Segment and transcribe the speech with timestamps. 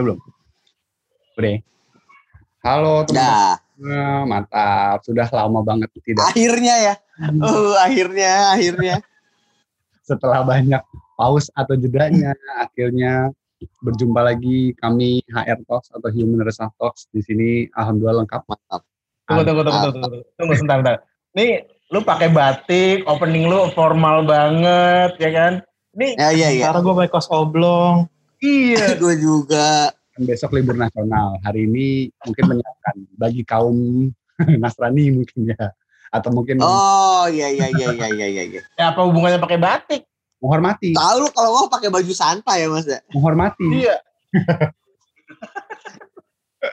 [0.00, 0.20] Udah belum?
[1.36, 1.56] Udah.
[2.64, 4.24] Halo teman-teman.
[4.24, 5.04] Mantap.
[5.04, 6.94] Sudah lama banget tidak Akhirnya ya.
[7.44, 8.96] Oh, akhirnya, akhirnya.
[10.00, 10.80] setelah banyak
[11.14, 13.30] pause atau jedanya akhirnya
[13.78, 18.82] berjumpa lagi kami HR Talks atau Human Resource Talks di sini alhamdulillah lengkap Mantap.
[19.28, 20.96] Tunggu, tunggu, tunggu, tunggu, tunggu, tunggu, sebentar, sebentar.
[21.36, 25.52] Nih, lu pakai batik, opening lu formal banget, ya kan?
[25.94, 26.48] Nih, Ya, iya.
[26.58, 28.10] Sekarang gue pakai kos oblong.
[28.42, 28.84] Iya.
[29.00, 29.92] Gue juga.
[30.16, 34.10] Dan besok libur nasional hari ini mungkin menyiapkan bagi kaum
[34.62, 35.70] Nasrani mungkin ya
[36.10, 38.42] atau mungkin Oh, iya, iya, iya, iya, iya, iya.
[38.50, 38.62] iya.
[38.74, 40.02] Ya, apa hubungannya pakai batik?
[40.40, 42.98] menghormati Tahu lu kalau mau pakai baju santai ya, Mas ya?
[43.12, 43.96] menghormati Iya.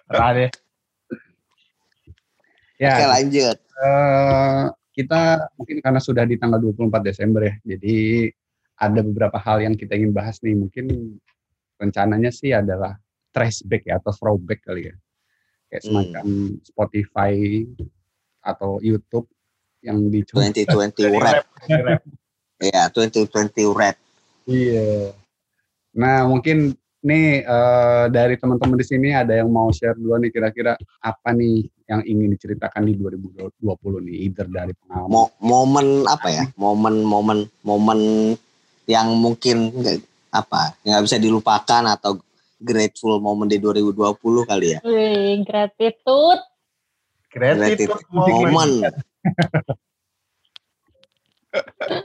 [0.08, 0.50] Terah deh.
[2.78, 3.58] ya Oke, lanjut.
[3.58, 5.22] eh, kita
[5.58, 8.30] mungkin karena sudah di tanggal 24 Desember ya jadi
[8.78, 11.18] ada beberapa hal yang kita ingin bahas nih mungkin
[11.78, 12.98] rencananya sih adalah
[13.32, 14.96] trashback ya atau throwback kali ya
[15.68, 15.88] kayak Hmm.
[15.88, 16.26] semacam
[16.64, 17.34] Spotify
[18.42, 19.28] atau YouTube
[19.84, 21.46] yang dicoba 2020 rap.
[22.58, 23.96] Iya, 2020 rap.
[24.50, 25.14] Iya.
[25.94, 26.74] Nah, mungkin
[27.06, 31.70] nih eh, dari teman-teman di sini ada yang mau share dulu nih kira-kira apa nih
[31.88, 35.12] yang ingin diceritakan di 2020 nih, either dari pengalaman.
[35.12, 36.44] Mo momen apa ya?
[36.58, 38.00] Momen-momen momen
[38.90, 39.72] yang mungkin
[40.32, 42.20] apa nggak bisa dilupakan atau
[42.58, 44.80] grateful momen di 2020 kali ya.
[44.82, 46.42] Wih, gratitude.
[47.30, 48.82] Gratitude momen.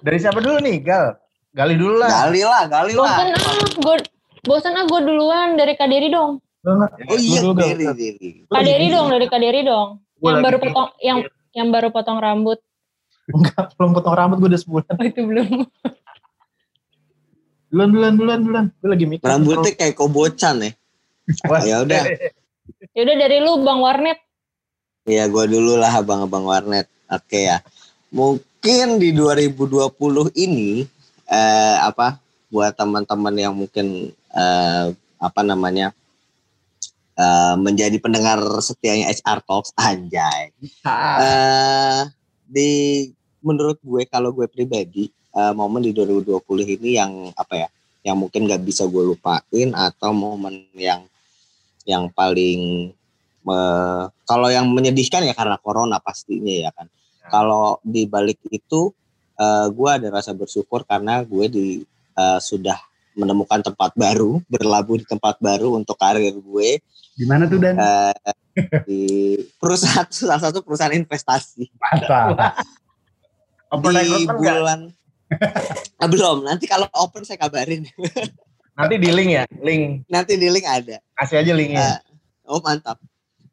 [0.05, 1.17] Dari siapa dulu nih, Gal?
[1.53, 2.29] Gali dulu lah.
[2.29, 3.17] Gali lah, gali lah.
[3.21, 3.97] Bosan ah, gue
[4.43, 6.41] bosan ah gue duluan dari Kak Deri dong.
[6.65, 7.77] Oh iya, Dulu, Gal.
[7.77, 8.29] Diri, Diri.
[8.49, 10.01] Kak Deri dong, dari Kak Deri dong.
[10.17, 11.19] Gua Yang lagi baru potong yang
[11.53, 12.59] yang baru potong rambut.
[13.29, 14.95] Enggak, belum potong rambut gue udah sebulan.
[14.97, 15.49] Oh, itu belum.
[17.73, 18.67] Duluan, duluan, duluan, duluan.
[18.85, 19.25] Gue lagi mikir.
[19.25, 20.71] Rambutnya kayak kobocan ya.
[21.49, 22.05] Wah, Ya udah.
[22.93, 24.21] Yaudah dari lu Bang Warnet.
[25.09, 26.87] Iya, gua dulu lah abang-abang warnet.
[27.11, 27.59] Oke ya.
[28.13, 30.87] Mungkin di 2020 ini
[31.27, 32.21] eh apa
[32.53, 34.87] buat teman-teman yang mungkin eh
[35.19, 35.91] apa namanya
[37.17, 40.55] eh menjadi pendengar setianya HR Talks anjay.
[40.87, 42.03] eh
[42.47, 42.71] di
[43.43, 47.69] menurut gue kalau gue pribadi eh, momen di 2020 ini yang apa ya
[48.03, 51.07] yang mungkin gak bisa gue lupain atau momen yang
[51.87, 52.91] yang paling
[53.43, 56.87] me- kalau yang menyedihkan ya karena corona pastinya ya kan
[57.31, 58.91] kalau di balik itu
[59.39, 61.67] eh, gue ada rasa bersyukur karena gue di
[62.19, 62.79] eh, sudah
[63.13, 66.81] menemukan tempat baru berlabuh di tempat baru untuk karir gue
[67.13, 67.77] Di mana tuh Dan?
[67.77, 68.15] eh,
[68.89, 69.03] di
[69.61, 72.37] perusahaan salah satu perusahaan investasi Mantap.
[73.73, 75.02] Di recruitment nggak?
[75.33, 75.61] Bulan
[76.03, 77.87] Ah, belum nanti kalau open saya kabarin
[78.79, 80.09] Nanti di link ya, link.
[80.09, 82.01] nanti di link ada Kasih aja linknya.
[82.45, 82.99] oh mantap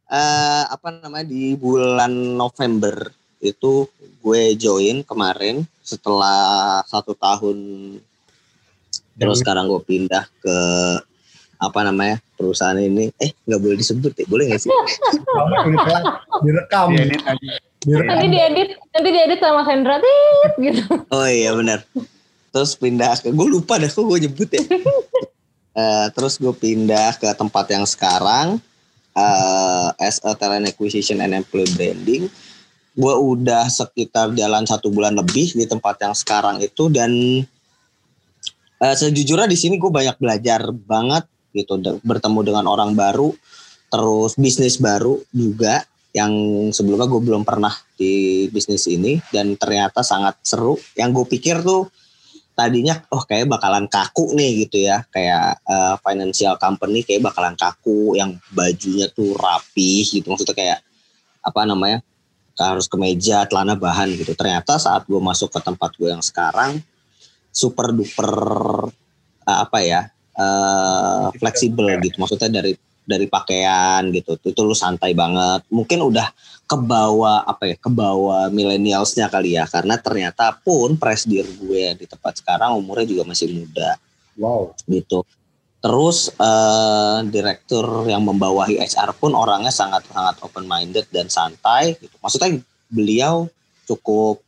[0.09, 3.85] Eh apa namanya di bulan November itu
[4.19, 7.57] gue join kemarin setelah satu tahun
[9.13, 10.57] terus sekarang gue pindah ke
[11.55, 14.71] apa namanya perusahaan ini eh nggak boleh disebut ya boleh nggak sih
[16.43, 16.87] direkam.
[16.89, 17.55] Aja.
[17.87, 20.83] Nanti diedit, nanti diedit sama Sandra tit gitu.
[21.15, 21.87] Oh iya benar.
[22.51, 24.63] Terus pindah ke gue lupa dah kok gue nyebut ya.
[25.79, 28.59] Eh, terus gue pindah ke tempat yang sekarang
[29.15, 32.27] eh as a talent acquisition and employee branding.
[32.99, 37.13] Gue udah sekitar jalan satu bulan lebih di tempat yang sekarang itu dan
[38.81, 41.23] eh, sejujurnya di sini gue banyak belajar banget
[41.55, 43.31] gitu de- bertemu dengan orang baru
[43.89, 46.33] terus bisnis baru juga yang
[46.73, 50.73] sebelumnya gue belum pernah di bisnis ini dan ternyata sangat seru.
[50.97, 51.89] Yang gue pikir tuh
[52.57, 58.19] tadinya oh kayak bakalan kaku nih gitu ya kayak eh, financial company kayak bakalan kaku
[58.19, 60.79] yang bajunya tuh rapi gitu maksudnya kayak
[61.39, 62.03] apa namanya
[62.59, 64.35] harus kemeja celana bahan gitu.
[64.35, 66.83] Ternyata saat gue masuk ke tempat gue yang sekarang
[67.53, 68.33] super duper
[69.45, 70.01] eh, apa ya
[70.35, 74.37] eh, fleksibel gitu maksudnya dari dari pakaian gitu.
[74.37, 75.65] Itu lu santai banget.
[75.73, 76.29] Mungkin udah
[76.69, 79.65] kebawa apa ya kebawa milenialsnya kali ya.
[79.65, 83.97] Karena ternyata pun presidir gue di tempat sekarang umurnya juga masih muda.
[84.39, 84.71] Wow.
[84.87, 85.25] gitu.
[85.79, 92.13] Terus eh, direktur yang membawahi HR pun orangnya sangat sangat open minded dan santai gitu.
[92.21, 93.49] Maksudnya beliau
[93.89, 94.39] cukup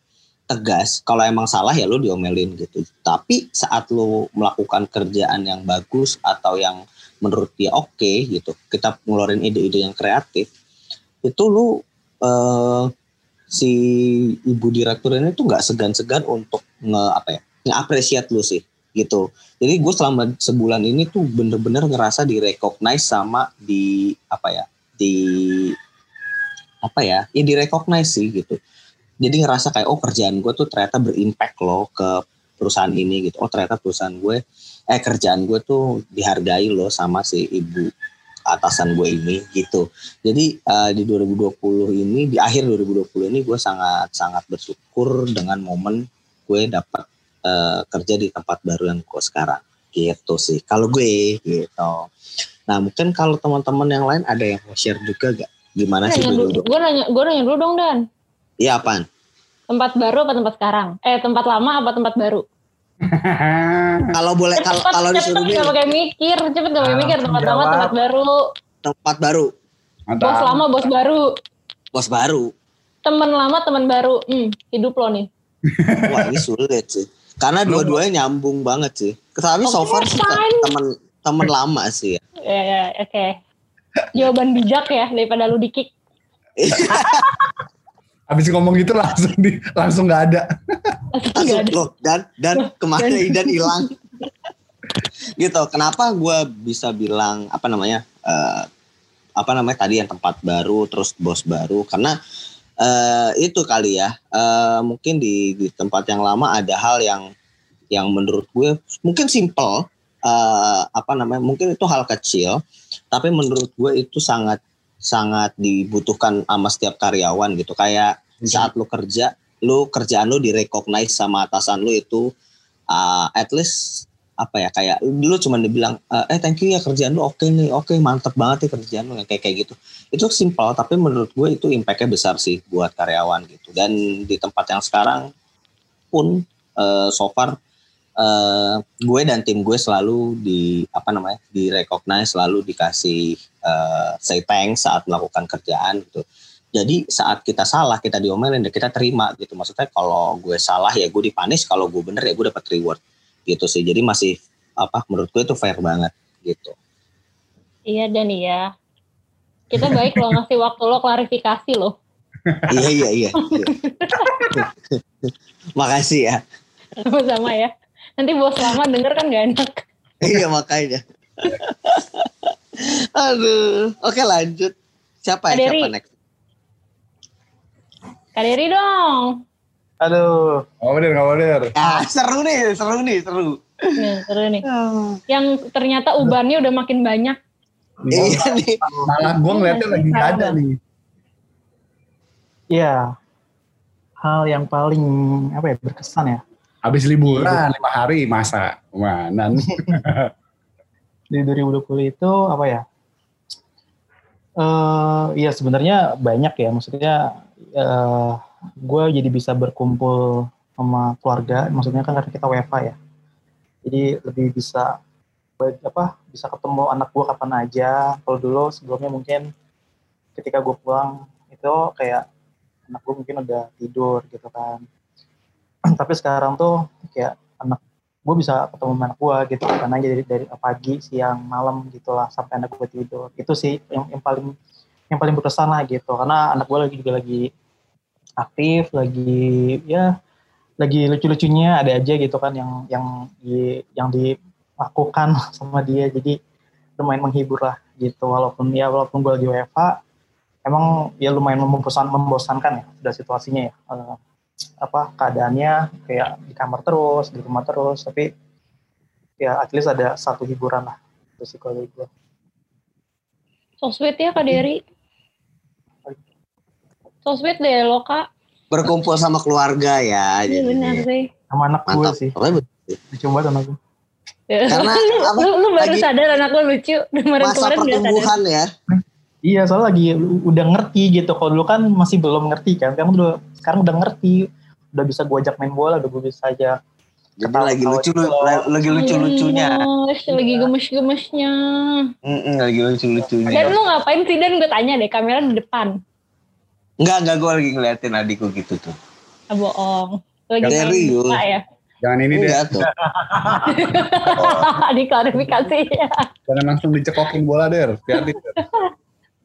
[0.51, 0.99] tegas.
[1.07, 2.83] Kalau emang salah ya lu diomelin gitu.
[2.99, 6.83] Tapi saat lu melakukan kerjaan yang bagus atau yang
[7.21, 10.49] menurut dia oke gitu kita ngeluarin ide-ide yang kreatif
[11.21, 11.79] itu lu
[12.21, 12.85] eh,
[13.51, 13.71] si
[14.47, 19.31] ibu direktur ini tuh nggak segan-segan untuk nge apa ya ngeapresiat lu sih gitu.
[19.59, 24.65] Jadi gue selama sebulan ini tuh bener-bener ngerasa di recognize sama di apa ya
[24.95, 25.15] di
[26.81, 28.55] apa ya ya di recognize sih gitu.
[29.21, 32.25] Jadi ngerasa kayak oh kerjaan gue tuh ternyata berimpact loh ke
[32.57, 33.39] perusahaan ini gitu.
[33.39, 34.43] Oh ternyata perusahaan gue
[34.89, 37.89] eh kerjaan gue tuh dihargai loh sama si ibu
[38.41, 39.93] atasan gue ini gitu.
[40.25, 41.61] Jadi uh, di 2020
[41.93, 46.09] ini di akhir 2020 ini gue sangat sangat bersyukur dengan momen
[46.49, 47.05] gue dapat
[47.45, 49.61] uh, kerja di tempat baru yang gue sekarang
[49.91, 51.91] gitu sih kalau gue gitu
[52.63, 56.63] nah mungkin kalau teman-teman yang lain ada yang mau share juga gak gimana sih dulu
[56.63, 57.97] Gue nanya, gue nanya dulu dong Dan.
[58.55, 59.03] iya apaan
[59.71, 60.87] Tempat baru apa tempat sekarang?
[60.99, 62.43] Eh tempat lama apa tempat baru?
[64.15, 67.17] kalau boleh kalau Cepet, kalau cepet disuruh gak milih pakai mikir, cepet gak pakai mikir.
[67.21, 68.31] Tempat lama, tempat baru.
[68.81, 69.45] tempat baru
[70.01, 70.25] Mantap.
[70.25, 71.21] Bos lama, bos baru.
[71.93, 72.45] bos baru
[73.01, 74.21] Temen lama, temen baru.
[74.29, 75.25] Hmm, hidup lo nih.
[76.13, 77.05] wah ini sulit sih
[77.37, 80.61] karena dua-duanya nyambung banget sih tapi so far sih fine.
[80.65, 80.85] temen
[81.21, 82.21] temen lama sih ya.
[82.41, 83.25] Ya, ya, oke.
[84.17, 85.93] Jawaban bijak ya daripada lu dikik.
[88.31, 90.41] Habis ngomong gitu langsung di langsung nggak ada.
[91.35, 91.75] Langsung nggak ada.
[91.75, 93.83] loh dan dan ke mana Dan- Idan hilang
[95.35, 98.63] gitu kenapa gue bisa bilang apa namanya eh,
[99.31, 102.19] apa namanya tadi yang tempat baru terus bos baru karena
[102.75, 107.31] eh, itu kali ya eh, mungkin di di tempat yang lama ada hal yang
[107.91, 109.87] yang menurut gue mungkin simple
[110.23, 112.59] eh, apa namanya mungkin itu hal kecil
[113.07, 114.59] tapi menurut gue itu sangat
[115.01, 117.73] sangat dibutuhkan sama setiap karyawan gitu.
[117.73, 122.33] Kayak saat lu kerja lu kerjaan lu direcognize sama atasan lu itu
[122.89, 127.13] uh, at least apa ya kayak lu cuma dibilang uh, eh thank you ya kerjaan
[127.13, 129.73] lu oke nih oke mantep banget ya kerjaan lu kayak kayak gitu.
[130.09, 133.69] Itu simple tapi menurut gue itu impactnya besar sih buat karyawan gitu.
[133.73, 133.93] Dan
[134.25, 135.29] di tempat yang sekarang
[136.09, 136.41] pun
[136.77, 137.57] uh, so far
[138.17, 140.61] uh, gue dan tim gue selalu di
[140.91, 146.25] apa namanya di recognize selalu dikasih uh, say thanks saat melakukan kerjaan gitu
[146.71, 151.11] jadi saat kita salah kita diomelin dan kita terima gitu maksudnya kalau gue salah ya
[151.11, 152.99] gue dipanis kalau gue bener ya gue dapat reward
[153.43, 154.39] gitu sih jadi masih
[154.75, 156.71] apa menurut gue itu fair banget gitu
[157.81, 158.77] Iya dan iya.
[159.71, 161.97] Kita baik lo ngasih waktu lo klarifikasi lo.
[162.73, 163.65] iya iya iya, iya.
[165.79, 166.35] makasih ya
[166.97, 167.69] Sama-sama ya.
[168.21, 169.71] Nanti bos lama denger kan gak enak.
[170.21, 171.01] iya makanya
[173.11, 174.77] aduh oke lanjut
[175.17, 176.13] siapa ya siapa next
[178.31, 179.43] Kak Dery dong.
[179.97, 181.59] Aduh, Nggak bener, nggak bener.
[181.75, 184.61] ah seru nih seru nih seru Nih, seru nih.
[185.25, 187.37] Yang ternyata ubannya udah makin banyak.
[188.07, 190.73] iya nih Malah gue ngeliatnya lagi nggak ada nih.
[192.67, 193.17] ya
[194.15, 195.03] hal yang paling
[195.51, 196.39] apa ya berkesan ya
[196.81, 199.53] Habis liburan lima hari masa mana
[201.31, 202.81] di 2020 itu apa ya?
[204.57, 207.15] Eh ya sebenarnya banyak ya, maksudnya
[207.71, 208.31] eh
[208.75, 212.95] gue jadi bisa berkumpul sama keluarga, maksudnya kan karena kita WFA ya.
[213.85, 214.99] Jadi lebih bisa
[215.85, 218.17] apa bisa ketemu anak gue kapan aja.
[218.25, 219.53] Kalau dulu sebelumnya mungkin
[220.33, 222.25] ketika gue pulang itu kayak
[222.89, 224.81] anak gue mungkin udah tidur gitu kan.
[225.99, 227.79] Tapi sekarang tuh kayak anak
[228.21, 229.65] gue bisa ketemu anak gue gitu.
[229.65, 233.33] Karena aja dari, dari pagi siang malam gitulah sampai anak gue tidur.
[233.33, 234.53] Itu sih yang, yang paling
[235.09, 236.11] yang paling berkesan lah gitu.
[236.13, 237.41] Karena anak gue lagi juga lagi
[238.31, 240.23] aktif lagi ya
[240.79, 243.05] lagi lucu-lucunya ada aja gitu kan yang yang
[243.43, 246.07] di, yang dilakukan sama dia.
[246.07, 246.39] Jadi
[246.97, 248.29] lumayan menghibur lah gitu.
[248.29, 250.01] Walaupun ya walaupun gue lagi WFA
[250.61, 253.73] emang ya lumayan membosan membosankan ya sudah situasinya ya.
[253.73, 254.15] Eh,
[254.75, 258.33] apa keadaannya kayak di kamar terus di rumah terus tapi
[259.35, 260.97] ya at least ada satu hiburan lah
[261.33, 262.07] itu sih kalau dari gue
[263.75, 264.85] So sweet ya Kak Dery.
[267.19, 268.29] So sweet deh lo Kak.
[268.67, 271.27] berkumpul sama keluarga ya Iya benar sih.
[271.43, 272.95] sama anak gue mantap sih Pokoknya betul.
[273.19, 273.77] coba sama gue
[274.47, 274.93] karena
[275.31, 276.97] apa lu, lu baru lagi- sadar anak lo lucu.
[277.09, 278.65] Kemarin masa kemarin pertumbuhan ya
[279.41, 280.05] iya soalnya lagi
[280.41, 284.47] udah ngerti gitu kalau dulu kan masih belum ngerti kan sekarang udah sekarang udah ngerti
[284.91, 286.79] udah bisa gue ajak main bola udah gue bisa aja
[287.31, 288.27] jadi Ketawa- lagi lucu juga.
[288.67, 291.51] lagi lucu lucunya Gemes, lagi gemes-gemesnya.
[292.59, 295.87] lagi lucu lucunya Dan lu ngapain sih Dan gue tanya deh kamera di depan.
[296.99, 298.93] Enggak, enggak gue lagi ngeliatin adikku gitu tuh.
[299.47, 300.19] Ah, bohong.
[300.51, 301.25] Lagi Serius?
[301.31, 301.59] ya.
[301.97, 302.81] Jangan ini deh, Enggak tuh.
[304.91, 306.07] Diklarifikasi ya.
[306.43, 307.95] jangan langsung dicekokin bola der.
[307.97, 308.35] Hati-hati.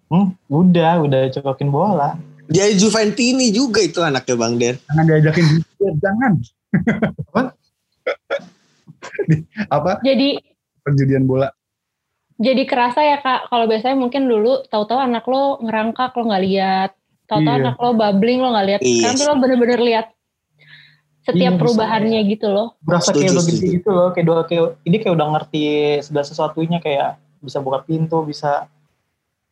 [0.06, 2.14] Hmm, udah udah cokokin bola
[2.46, 4.78] Dia Juventini juga itu anaknya Bang Der.
[4.86, 5.44] Jangan diajakin
[5.74, 6.32] Der, jangan.
[9.68, 10.38] apa Jadi
[10.80, 11.50] perjudian bola.
[12.36, 16.90] jadi kerasa ya kak kalau biasanya mungkin dulu tahu-tahu anak lo ngerangkak lo nggak lihat
[17.24, 17.62] tahu-tahu Iya.
[17.64, 19.26] anak lo babbling lo nggak lihat Iya sekarang tuh sih.
[19.26, 20.06] lo bener-bener lihat
[21.24, 23.56] setiap Iya, perubahannya gitu loh berasa kayak udah setuju.
[23.56, 25.62] gede gitu loh kayak kayak ini kayak udah ngerti
[25.98, 27.08] segala sesuatunya kayak
[27.40, 28.68] bisa buka pintu bisa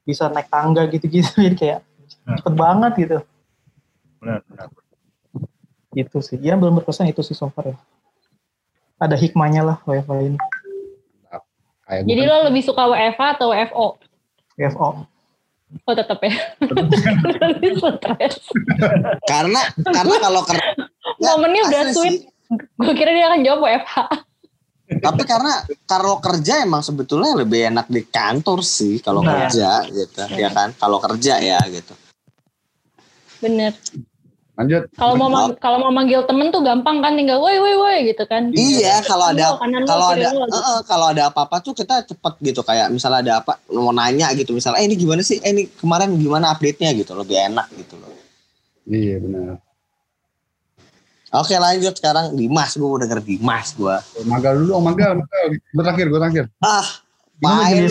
[0.04, 1.80] bisa naik tangga gitu-gitu jadi kayak
[2.24, 2.36] Hmm.
[2.36, 3.18] cepet banget gitu.
[4.16, 4.68] Benar, benar.
[5.92, 6.36] itu sih.
[6.38, 7.76] Ya belum berkesan itu sih so far ya.
[8.96, 10.38] Ada hikmahnya lah WFH ini.
[11.84, 13.86] Kayak jadi gue lo lebih suka WFH atau WFO
[14.56, 14.88] WFO
[15.82, 16.32] oh tetap ya.
[17.44, 18.40] Lebih stres
[19.24, 20.64] Karena karena kalau ker-
[21.18, 22.24] momennya udah sweet.
[22.78, 23.94] Gue kira dia akan jawab WFH
[24.84, 29.48] Tapi karena kalau kerja emang sebetulnya lebih enak di kantor sih kalau Nah.
[29.48, 30.76] kerja gitu, ya kan?
[30.76, 31.96] Kalau kerja ya gitu.
[33.40, 33.76] bener
[34.56, 34.88] lanjut.
[34.96, 38.48] kalau mau kalau mau manggil temen tuh gampang kan tinggal woi woi woi gitu kan
[38.48, 43.20] Iya, kalau ada kalau ada eh, kalau ada apa-apa tuh kita cepet gitu kayak misalnya
[43.20, 46.96] ada apa mau nanya gitu misalnya eh ini gimana sih eh ini kemarin gimana update-nya
[46.96, 48.08] gitu lebih enak gitu loh
[48.84, 49.63] Iya benar.
[51.34, 55.46] Oke lanjut sekarang Dimas gue mau denger Dimas gue Magal dulu, oh Magal, Magal.
[55.58, 56.44] Gue terakhir, gue terakhir.
[56.62, 56.86] ah
[57.42, 57.90] Ini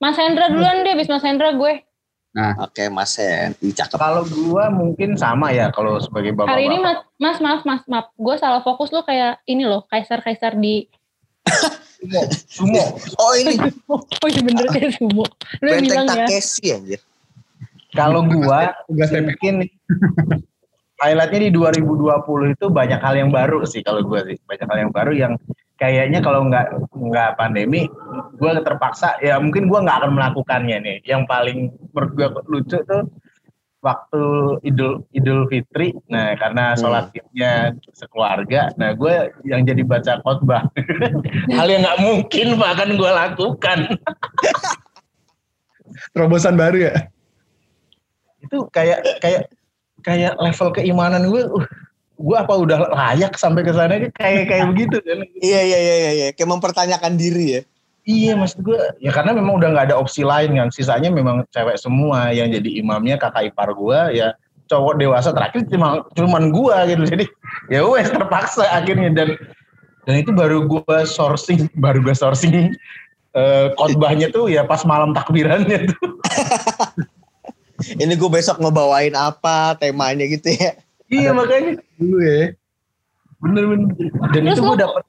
[0.00, 1.84] Mas Hendra duluan deh, bis Mas Hendra gue.
[2.62, 6.50] oke Mas Sen Ih, cakep Kalau gua mungkin sama ya kalau sebagai bapak.
[6.50, 10.56] Hari ini mas, mas maaf mas maaf, gue salah fokus lu kayak ini loh, kaisar-kaisar
[10.56, 10.88] di.
[12.48, 12.80] sumo.
[13.20, 13.60] oh ini
[14.24, 15.26] Oh iya bener kayak sumo.
[15.60, 16.26] Lu yang benteng bilang ya.
[16.26, 17.00] Takeshi anjir
[17.92, 18.32] Kalau TP.
[18.88, 19.54] mungkin
[21.00, 24.36] highlightnya di 2020 itu banyak hal yang baru sih kalau gua sih.
[24.44, 25.32] Banyak hal yang baru yang
[25.80, 27.88] kayaknya kalau nggak nggak pandemi
[28.36, 30.96] gua terpaksa ya mungkin gua nggak akan melakukannya nih.
[31.08, 31.58] Yang paling
[31.96, 33.08] menurut gua lucu tuh
[33.80, 34.24] waktu
[34.60, 35.96] Idul Idul Fitri.
[36.12, 36.80] Nah karena Hmm.
[36.84, 38.70] sholat idnya sekeluarga.
[38.76, 40.68] Nah gue yang jadi baca khotbah.
[41.58, 43.78] Hal yang nggak mungkin bahkan gue lakukan.
[46.14, 46.94] Terobosan baru ya.
[48.40, 49.52] itu kayak kayak
[50.02, 51.66] kayak level keimanan gue uh,
[52.20, 53.96] gue apa udah layak sampai ke sana?
[54.12, 55.18] Kayak kayak begitu kan.
[55.40, 56.28] Iya iya iya iya, iya.
[56.36, 57.62] Kayak mempertanyakan diri ya.
[58.04, 60.68] Iya maksud gue ya karena memang udah nggak ada opsi lain kan.
[60.68, 64.36] Sisanya memang cewek semua yang jadi imamnya kakak ipar gue ya
[64.70, 67.02] cowok dewasa terakhir cuma cuman gue gitu.
[67.16, 67.24] Jadi
[67.72, 69.12] ya wes terpaksa akhirnya.
[69.12, 69.28] Dan
[70.08, 72.72] dan itu baru gue sourcing baru gue sourcing
[73.36, 76.10] eh, khotbahnya tuh ya pas malam takbirannya tuh
[77.96, 80.76] ini gue besok ngebawain apa temanya gitu ya
[81.08, 82.52] iya makanya Dulu ya.
[83.38, 83.88] bener-bener
[84.28, 85.02] dan Terus itu lu- gue dapet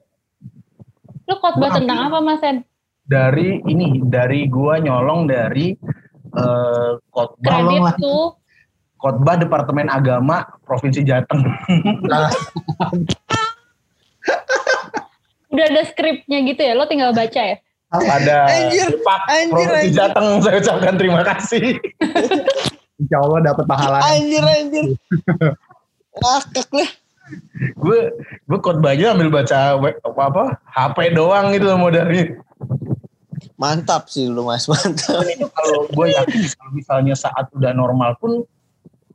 [1.22, 2.66] Lu khotbah tentang apa Mas Hen?
[3.02, 5.72] dari ini dari gua nyolong dari
[6.32, 8.36] eh, khotbah Kredit tuh.
[8.96, 11.42] khotbah Departemen Agama Provinsi Jateng.
[15.48, 17.56] Udah ada skripnya gitu ya, lo tinggal baca ya?
[17.92, 19.96] Pada Anjir, Pak anjir, Provinsi anjir.
[20.00, 21.76] Jateng saya ucapkan terima kasih.
[23.04, 23.98] Insya Allah dapat pahala.
[24.08, 24.96] anjir anjir
[26.20, 26.90] ngakak lah
[27.56, 28.00] gue
[28.44, 32.36] gue khotbahnya ambil baca apa apa HP doang gitu modalnya.
[33.56, 35.22] mantap sih lu mas mantap
[35.54, 38.42] kalau gue yakin kalau misalnya saat udah normal pun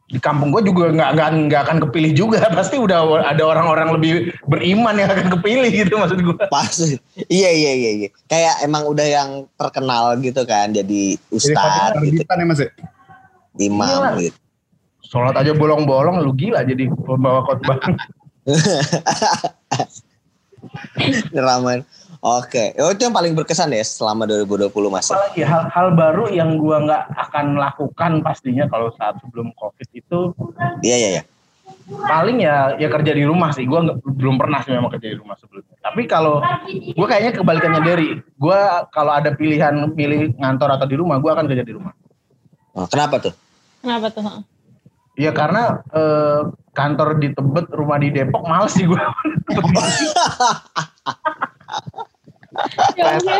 [0.08, 4.32] di kampung gue juga nggak nggak nggak akan kepilih juga pasti udah ada orang-orang lebih
[4.48, 6.36] beriman yang akan kepilih gitu maksud gue.
[6.48, 6.96] pasti
[7.28, 12.24] iya iya iya iya kayak emang udah yang terkenal gitu kan jadi Jadi ustad gitu
[12.24, 12.72] ya mas ya?
[13.60, 14.32] imam Iya.
[14.32, 14.40] gitu
[15.08, 17.80] Sholat aja bolong-bolong lu gila jadi pembawa khotbah.
[21.32, 21.88] Ramen.
[22.28, 25.08] Oke, oh, itu yang paling berkesan ya selama 2020 mas.
[25.08, 30.36] Apalagi hal-hal baru yang gua nggak akan lakukan pastinya kalau saat sebelum covid itu
[30.84, 31.24] Iya iya iya.
[31.88, 33.64] paling ya ya kerja di rumah sih.
[33.64, 35.80] Gua nggak- belum pernah sih memang kerja di rumah sebelumnya.
[35.80, 36.44] Tapi kalau
[37.00, 41.48] gua kayaknya kebalikannya dari gua kalau ada pilihan milih ngantor atau di rumah, gua akan
[41.48, 41.96] kerja di rumah.
[42.76, 43.32] Oh, kenapa tuh?
[43.80, 44.28] Kenapa tuh?
[44.28, 44.44] Heeh.
[45.18, 46.44] Ya karena eh,
[46.76, 49.00] kantor di Tebet, rumah di Depok, males sih gua.
[52.94, 53.40] Jauh ya,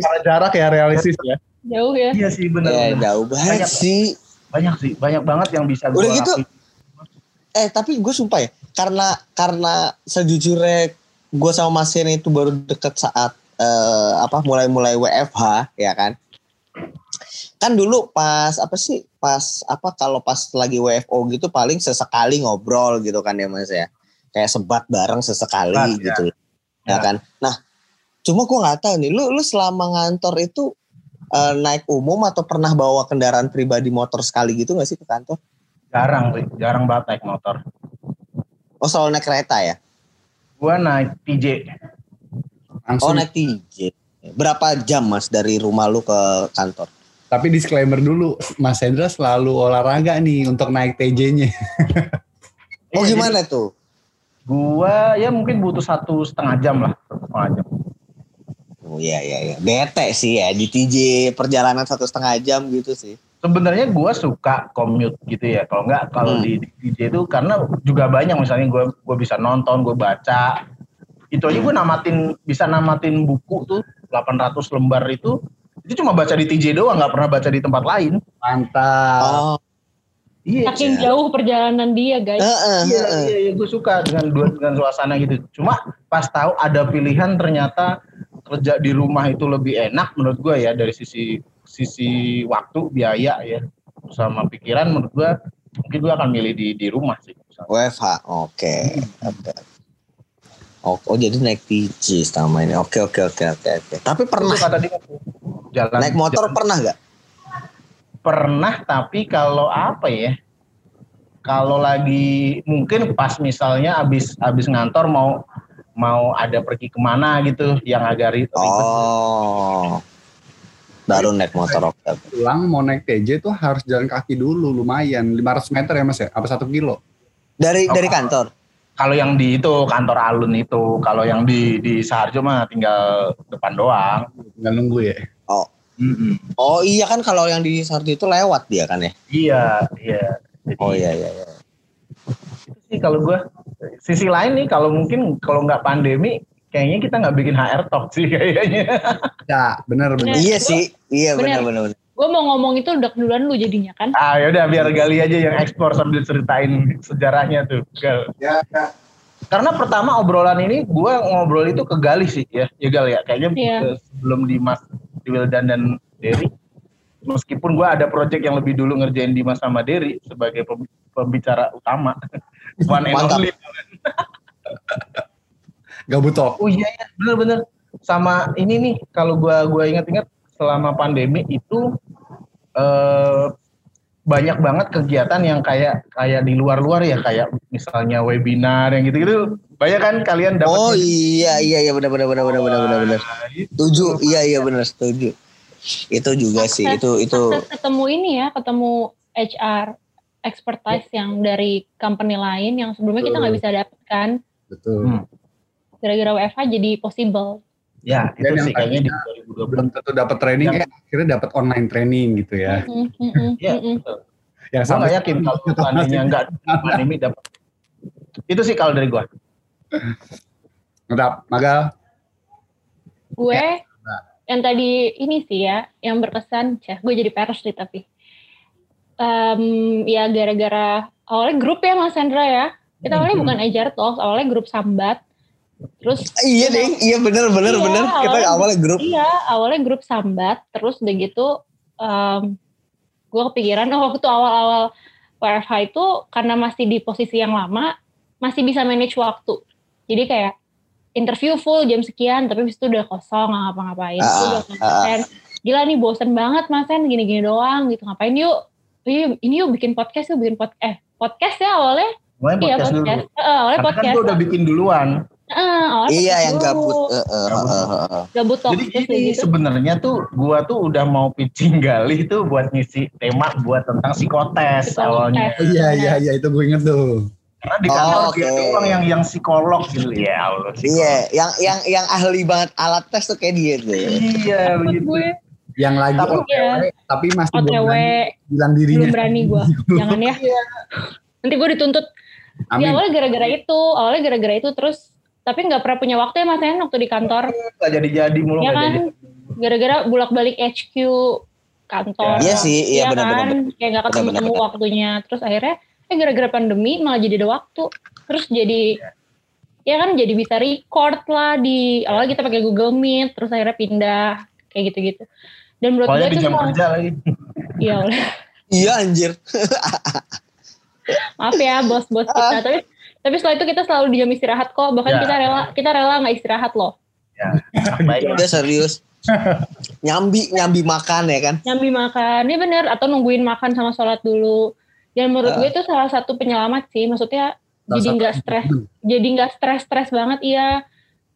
[0.00, 1.36] Secara jarak ya realistis ya.
[1.64, 2.10] jauh ya.
[2.12, 2.46] iya sih.
[2.48, 2.96] Ya bener.
[3.00, 3.70] jauh banget Banyak.
[3.70, 4.02] sih.
[4.48, 6.46] Banyak sih, banyak banget yang bisa gua Udah gitu, lakuin.
[7.54, 9.74] Eh tapi gue sumpah ya, karena karena
[10.06, 10.94] sejujurnya
[11.30, 16.14] gue sama Mas Yen itu baru deket saat eh, apa mulai-mulai WFH ya kan.
[17.58, 23.00] Kan dulu pas apa sih pas apa kalau pas lagi WFO gitu paling sesekali ngobrol
[23.00, 23.90] gitu kan ya Mas ya.
[24.30, 26.04] Kayak sebat bareng sesekali Sebat, ya.
[26.10, 26.22] gitu.
[26.86, 26.90] Ya.
[26.90, 26.98] Ya.
[27.00, 27.16] kan.
[27.40, 27.54] Nah,
[28.24, 30.72] cuma gue nggak tahu nih lu lu selama ngantor itu
[31.30, 35.36] eh, naik umum atau pernah bawa kendaraan pribadi motor sekali gitu gak sih ke kantor?
[35.94, 37.62] Jarang, jarang banget naik motor.
[38.82, 39.78] Oh selalu naik kereta ya?
[40.58, 41.46] Gua naik TJ.
[41.70, 43.14] Oh Langsung.
[43.14, 43.94] naik TJ.
[44.34, 46.88] Berapa jam mas dari rumah lu ke kantor?
[47.28, 51.50] Tapi disclaimer dulu, Mas Hendra selalu olahraga nih untuk naik TJ-nya.
[52.94, 53.74] Oh Iya, gimana tuh?
[54.46, 57.66] Gua ya mungkin butuh satu setengah jam lah, satu setengah jam.
[58.84, 59.56] Oh iya iya iya.
[59.56, 60.94] Bete sih ya di TJ
[61.32, 63.16] perjalanan satu setengah jam gitu sih.
[63.40, 65.64] Sebenarnya gua suka commute gitu ya.
[65.64, 66.44] Kalau nggak kalau Hmm.
[66.44, 70.68] di, di DJ itu karena juga banyak misalnya gua gua bisa nonton, gua baca.
[71.32, 73.80] Itu aja gua namatin bisa namatin buku tuh
[74.12, 75.40] 800 lembar itu
[75.84, 78.20] itu cuma baca di TJ doang, nggak pernah baca di tempat lain.
[78.40, 79.20] Mantap.
[79.24, 79.58] Oh.
[80.44, 80.68] Iya.
[80.68, 82.44] Saking jauh perjalanan dia guys.
[82.44, 83.24] Heeh, Iya, heeh.
[83.24, 85.40] iya, iya, gue suka dengan dua dengan suasana gitu.
[85.56, 85.80] Cuma
[86.12, 88.04] pas tahu ada pilihan ternyata
[88.44, 93.64] kerja di rumah itu lebih enak menurut gue ya dari sisi sisi waktu, biaya ya,
[94.12, 95.30] sama pikiran menurut gue
[95.80, 97.32] mungkin gue akan milih di di rumah sih.
[97.64, 98.28] WFH.
[98.28, 99.00] Oke.
[99.24, 99.54] Oke.
[100.84, 102.76] Oh, oh, jadi naik TJ selama ini.
[102.76, 103.96] Oke oke oke oke oke.
[104.04, 104.92] Tapi pernah Itu kata dia
[105.72, 106.98] jalan naik motor jalan- pernah gak?
[108.20, 110.32] pernah tapi kalau apa ya?
[111.44, 115.44] Kalau lagi mungkin pas misalnya abis abis ngantor mau
[115.94, 118.86] mau ada pergi ke mana gitu yang agak ri- ribet.
[118.86, 120.02] Oh.
[121.04, 121.92] Baru naik motor.
[121.92, 122.10] Oke.
[122.32, 126.28] Pulang mau naik TJ tuh harus jalan kaki dulu lumayan 500 meter ya Mas ya?
[126.32, 127.00] Apa satu kilo?
[127.54, 128.50] Dari dari kantor.
[128.94, 133.74] Kalau yang di itu kantor alun itu, kalau yang di di Saharjo mah tinggal depan
[133.74, 134.20] doang.
[134.54, 135.18] Tinggal nunggu ya.
[135.50, 135.66] Oh.
[135.94, 136.58] Mm-mm.
[136.58, 139.14] Oh iya kan kalau yang di Sardi itu lewat dia kan ya?
[139.30, 139.64] Iya,
[140.02, 140.24] iya.
[140.66, 141.30] Jadi, Oh iya iya.
[141.30, 141.46] iya.
[142.90, 143.48] Sih kalau gua
[144.00, 148.26] sisi lain nih kalau mungkin kalau nggak pandemi kayaknya kita nggak bikin HR talk sih
[148.26, 148.98] kayaknya.
[149.46, 150.34] Ya, bener bener.
[150.34, 150.42] Bener.
[150.42, 150.90] Iya sih.
[151.08, 151.62] Iya benar Bener.
[151.64, 151.82] benar.
[151.90, 151.98] benar.
[152.14, 154.14] Gue mau ngomong itu udah duluan lu jadinya kan.
[154.14, 157.82] ah yaudah biar Gali aja yang ekspor sambil ceritain sejarahnya tuh.
[157.98, 158.30] Gal.
[158.38, 158.94] Ya, ya.
[159.50, 163.20] Karena pertama obrolan ini gua ngobrol itu ke Gali sih ya, ya Gal ya.
[163.26, 163.50] Kayaknya
[163.82, 164.80] eh, sebelum Dimas,
[165.26, 165.80] di Wildan dan
[166.22, 166.48] Derry.
[167.26, 172.14] Meskipun gua ada project yang lebih dulu ngerjain Dimas sama Derry sebagai pem- pembicara utama.
[172.84, 173.38] One and Mantap.
[173.38, 173.50] only.
[176.10, 176.58] Gak butuh.
[176.60, 177.58] Oh iya ya, bener-bener.
[178.02, 180.26] Sama ini nih, kalau gua gua ingat-ingat
[180.58, 181.94] selama pandemi itu
[182.74, 183.46] eh
[184.24, 189.60] banyak banget kegiatan yang kayak kayak di luar-luar ya, kayak misalnya webinar yang gitu-gitu.
[189.76, 193.20] Banyak kan kalian dapat Oh iya iya iya benar benar benar benar benar benar benar.
[193.52, 194.06] Setuju.
[194.24, 195.32] Iya iya benar setuju.
[196.08, 196.88] Itu juga sih.
[196.88, 200.00] Itu itu Akses ketemu ini ya, ketemu HR
[200.44, 204.28] expertise yang dari company lain yang sebelumnya kita nggak bisa dapatkan
[204.68, 205.00] Betul.
[205.08, 205.22] Hmm.
[206.04, 207.64] gara-gara WFH jadi possible.
[208.04, 209.72] Ya, itu Dan yang sih kayaknya di tadinya 2020.
[209.72, 212.84] Belum tentu dapat training, Yang- eh akhirnya dapat online training gitu ya.
[212.84, 213.96] Mm, mm, mm, Iya, mm, mm.
[214.04, 214.18] betul.
[214.68, 216.44] Yang nggak yakin kalau seandainya nggak
[216.84, 217.42] pandemi dapat.
[218.44, 219.24] Itu sih kalau dari gua.
[221.08, 221.80] Ngedap, Magal.
[223.32, 223.64] Gue
[224.04, 224.20] Nah.
[224.44, 228.04] yang tadi ini sih ya, yang berkesan, cah, gue jadi peres nih tapi.
[229.14, 229.62] Em,
[230.10, 232.66] ya gara-gara awalnya grup ya Mas Hendra ya.
[233.04, 235.20] Kita awalnya bukan Ejar Talks, awalnya grup sambat.
[236.00, 236.96] Terus iya deh.
[237.02, 238.04] Iya benar benar Iya, benar.
[238.04, 238.98] Kita awalnya- awalnya grup.
[239.02, 241.46] Iya, awalnya grup sambat, terus udah gitu
[243.34, 244.94] gue kepikiran, oh waktu awal-awal
[245.42, 247.98] WFH itu karena masih di posisi yang lama,
[248.38, 249.58] masih bisa manage waktu.
[250.06, 250.54] Jadi kayak
[251.18, 254.22] interview full jam sekian, tapi habis itu udah kosong, nggak ngapa-ngapain.
[254.22, 255.20] Ah, Itu udah ah, konsen.
[255.64, 258.04] Gila nih bosen banget mas gini-gini doang gitu.
[258.04, 258.68] Ngapain yuk?
[259.04, 260.80] Iya, ini yuk bikin podcast yuk, bikin podcast.
[260.82, 262.10] Eh, podcast ya awalnya?
[262.40, 262.98] Mulai Iya podcast dulu.
[262.98, 263.20] podcast.
[263.20, 264.14] Eh, awalnya Karena kan podcast.
[264.14, 265.08] gua udah bikin duluan.
[265.44, 266.64] Awalnya Iya podcast yang dulu.
[266.64, 266.94] gabut.
[266.94, 267.68] Eh, eh, Gabut.
[267.68, 268.24] eh, eh, eh.
[268.34, 269.38] Gabut Jadi ini gitu.
[269.38, 274.56] sebenarnya tuh gua tuh udah mau pitching Gali tuh buat ngisi tema buat tentang psikotes
[274.88, 274.98] Psikotes.
[274.98, 275.52] awalnya.
[275.58, 277.28] Iya, iya, iya itu gue inget tuh.
[277.60, 278.60] Karena di kantor Oh, dia oke.
[278.62, 280.72] doang yang yang psikolog gitu ya Allah.
[280.72, 280.96] psikolog.
[280.96, 283.92] Iya, yang yang yang ahli banget alat tes tuh kayak dia tuh.
[283.92, 285.04] Iya Menurut begitu.
[285.06, 285.24] gue
[285.74, 288.98] Yang lagi Tapi- OTW, tapi masih belum OTW berani bilang dirinya.
[289.00, 289.62] belum berani gue
[289.98, 290.34] jangan ya.
[291.42, 292.06] Nanti gue dituntut.
[292.78, 295.10] Ya awalnya gara-gara itu awalnya gara-gara itu terus
[295.42, 297.44] tapi nggak pernah punya waktu ya mas Hen waktu di kantor.
[297.76, 298.82] Gak jadi-jadi mulu ya kan?
[298.86, 299.00] jadi.
[299.54, 300.94] gara-gara bolak-balik HQ
[301.84, 302.38] kantor.
[302.40, 303.38] Iya sih, iya ya benar-benar.
[303.44, 303.58] kan?
[303.76, 304.64] kayak nggak ketemu temu benar.
[304.70, 305.10] waktunya.
[305.26, 307.82] Terus akhirnya eh gara-gara pandemi malah jadi ada waktu.
[308.24, 308.82] Terus jadi
[309.82, 310.14] ya kan?
[310.14, 314.26] Jadi bisa record lah di awalnya kita pakai Google Meet terus akhirnya pindah
[314.70, 315.24] kayak gitu-gitu
[315.76, 317.10] dan menurut Soalnya gue di itu jam salah- kerja lagi.
[317.78, 317.96] iya
[318.74, 319.30] Iya anjir.
[321.36, 322.78] maaf ya bos-bos kita tapi
[323.20, 325.20] tapi setelah itu kita selalu di jam istirahat kok bahkan Ya.
[325.20, 326.96] kita rela kita rela nggak istirahat loh
[328.08, 328.30] Baik.
[328.30, 329.02] Udah serius.
[330.00, 331.54] nyambi nyambi makan ya kan.
[331.62, 334.76] nyambi makan ini bener atau nungguin makan sama sholat dulu
[335.12, 335.58] dan menurut Ah.
[335.58, 338.66] gue itu salah satu penyelamat sih maksudnya Salah jadi nggak stres
[339.00, 340.84] jadi nggak stres stres banget iya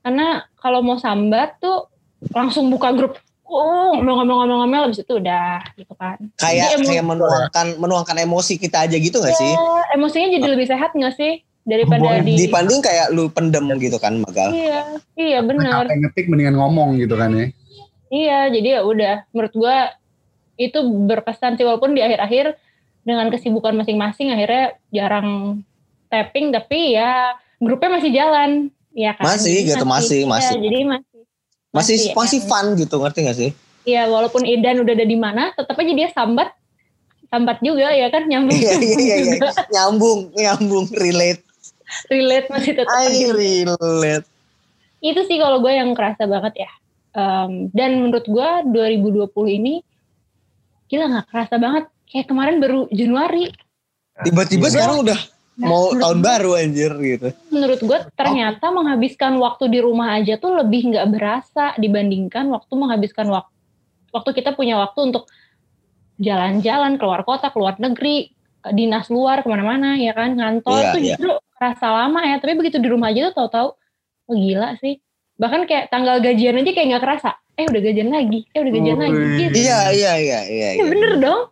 [0.00, 1.88] karena kalau mau sambat tuh
[2.30, 3.16] langsung buka grup
[3.48, 8.96] oh ngomong-ngomong-ngomong habis itu udah gitu kan Kayak Jadi kayak menuangkan menuangkan emosi kita aja
[8.96, 9.52] gitu gak sih?
[9.52, 14.24] Ya, emosinya jadi lebih sehat nggak sih daripada di Dibanding kayak lu pendem gitu kan,
[14.24, 14.56] Magal.
[14.56, 14.80] iya
[15.20, 17.52] iya benar ngetik mendingan ngomong gitu kan ya.
[18.08, 19.16] Iya, jadi ya udah.
[19.36, 19.76] Menurut gua
[20.56, 22.56] itu berpesan sih walaupun di akhir-akhir
[23.04, 25.60] dengan kesibukan masing-masing akhirnya jarang
[26.08, 28.50] tapping tapi ya grupnya masih jalan,
[28.96, 29.24] ya kan?
[29.28, 30.56] Masih Jadi gitu, masih, iya, masih.
[30.56, 31.20] jadi masih.
[31.78, 32.46] Masih Masih, masih ya.
[32.46, 33.50] fun gitu, ngerti gak sih?
[33.82, 36.50] Iya, walaupun Idan udah ada di mana, tetap aja dia sambat
[37.28, 39.32] sambat juga ya kan nyambung Iya iya iya iya.
[39.36, 39.48] juga.
[39.68, 41.44] Nyambung, nyambung relate.
[42.08, 44.26] relate masih tetap I relate.
[45.00, 46.70] itu sih kalau gue yang kerasa banget ya
[47.08, 49.80] Em, dan menurut gue 2020 ini
[50.86, 53.48] gila nggak kerasa banget kayak kemarin baru Januari
[54.20, 55.16] Tiba-tiba sekarang udah
[55.58, 57.28] mau menurut tahun gue- baru anjir gitu.
[57.50, 63.26] menurut gue ternyata menghabiskan waktu di rumah aja tuh lebih nggak berasa dibandingkan waktu menghabiskan
[63.26, 63.50] waktu
[64.08, 65.26] waktu kita punya waktu untuk
[66.16, 68.30] jalan-jalan keluar kota keluar negeri
[68.68, 71.06] dinas luar ke mana-mana ya kan ngantor Iya, tuh iya.
[71.14, 73.68] justru kerasa lama ya tapi begitu di rumah aja tuh tahu-tahu
[74.26, 74.98] oh gila sih
[75.34, 78.98] bahkan kayak tanggal gajian aja kayak nggak kerasa eh udah gajian lagi eh udah gajian
[79.00, 79.38] lagi Wih.
[79.40, 80.68] gitu Iya iya iya iya.
[80.68, 80.84] Ya iya.
[80.84, 81.42] bener dong.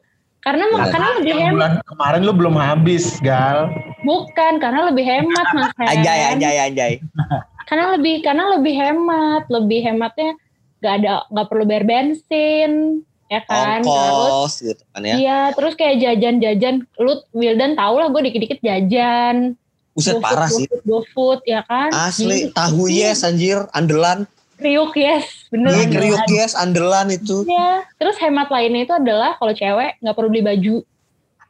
[0.47, 0.91] Karena Bener.
[0.95, 1.55] karena lebih hemat.
[1.59, 3.67] bulan kemarin lu belum habis, Gal.
[4.07, 5.75] Bukan, karena lebih hemat Mas.
[5.75, 6.93] Anjay anjay anjay.
[7.67, 10.39] Karena lebih karena lebih hemat, lebih hematnya
[10.79, 13.83] nggak ada nggak perlu bayar bensin, ya kan?
[13.83, 15.15] Terus Ongkos gitu kan ya.
[15.19, 19.59] Iya, terus kayak jajan-jajan, lu Wildan tau lah gue dikit-dikit jajan.
[19.99, 20.71] Buset parah sih.
[20.71, 21.91] GoFood, GoFood, ya kan?
[21.91, 24.31] Asli Jadi, tahu yes anjir andelan.
[24.57, 25.69] Kriuk yes, bener.
[25.69, 27.45] Iya kriuk yes andelan itu.
[27.45, 30.77] Iya, terus hemat lainnya itu adalah kalau cewek nggak perlu beli baju.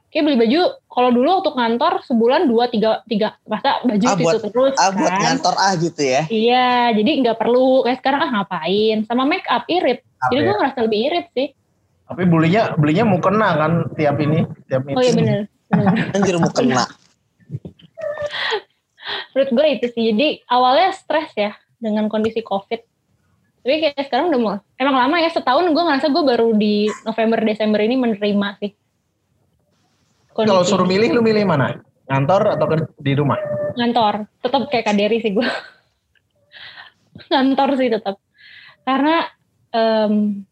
[0.06, 4.22] Kayak beli baju, kalau dulu untuk ngantor sebulan dua tiga tiga masa baju Ah, itu
[4.24, 5.20] buat- terus Ah buat kan.
[5.22, 6.22] ngantor ah gitu ya.
[6.26, 8.96] Iya, jadi nggak perlu kayak sekarang ah ngapain.
[9.04, 10.02] Sama make up irit.
[10.26, 11.48] Jadi gue ngerasa lebih irit sih.
[12.06, 15.40] Tapi belinya belinya mau kena kan tiap ini, tiap Oh iya bener.
[15.70, 15.94] bener.
[16.16, 16.86] Anjir mau kena.
[19.30, 20.02] Menurut gue itu sih.
[20.10, 22.82] Jadi awalnya stres ya dengan kondisi covid.
[23.66, 24.60] Tapi kayak sekarang udah mulai.
[24.78, 28.70] Emang lama ya setahun gue ngerasa gue baru di November Desember ini menerima sih.
[30.30, 31.82] Kalau suruh milih lu milih mana?
[32.06, 32.66] Ngantor atau
[33.02, 33.40] di rumah?
[33.76, 35.44] ngantor tetap kayak kaderi sih gue
[37.30, 38.16] ngantor sih tetap
[38.82, 39.28] karena
[39.70, 40.42] em,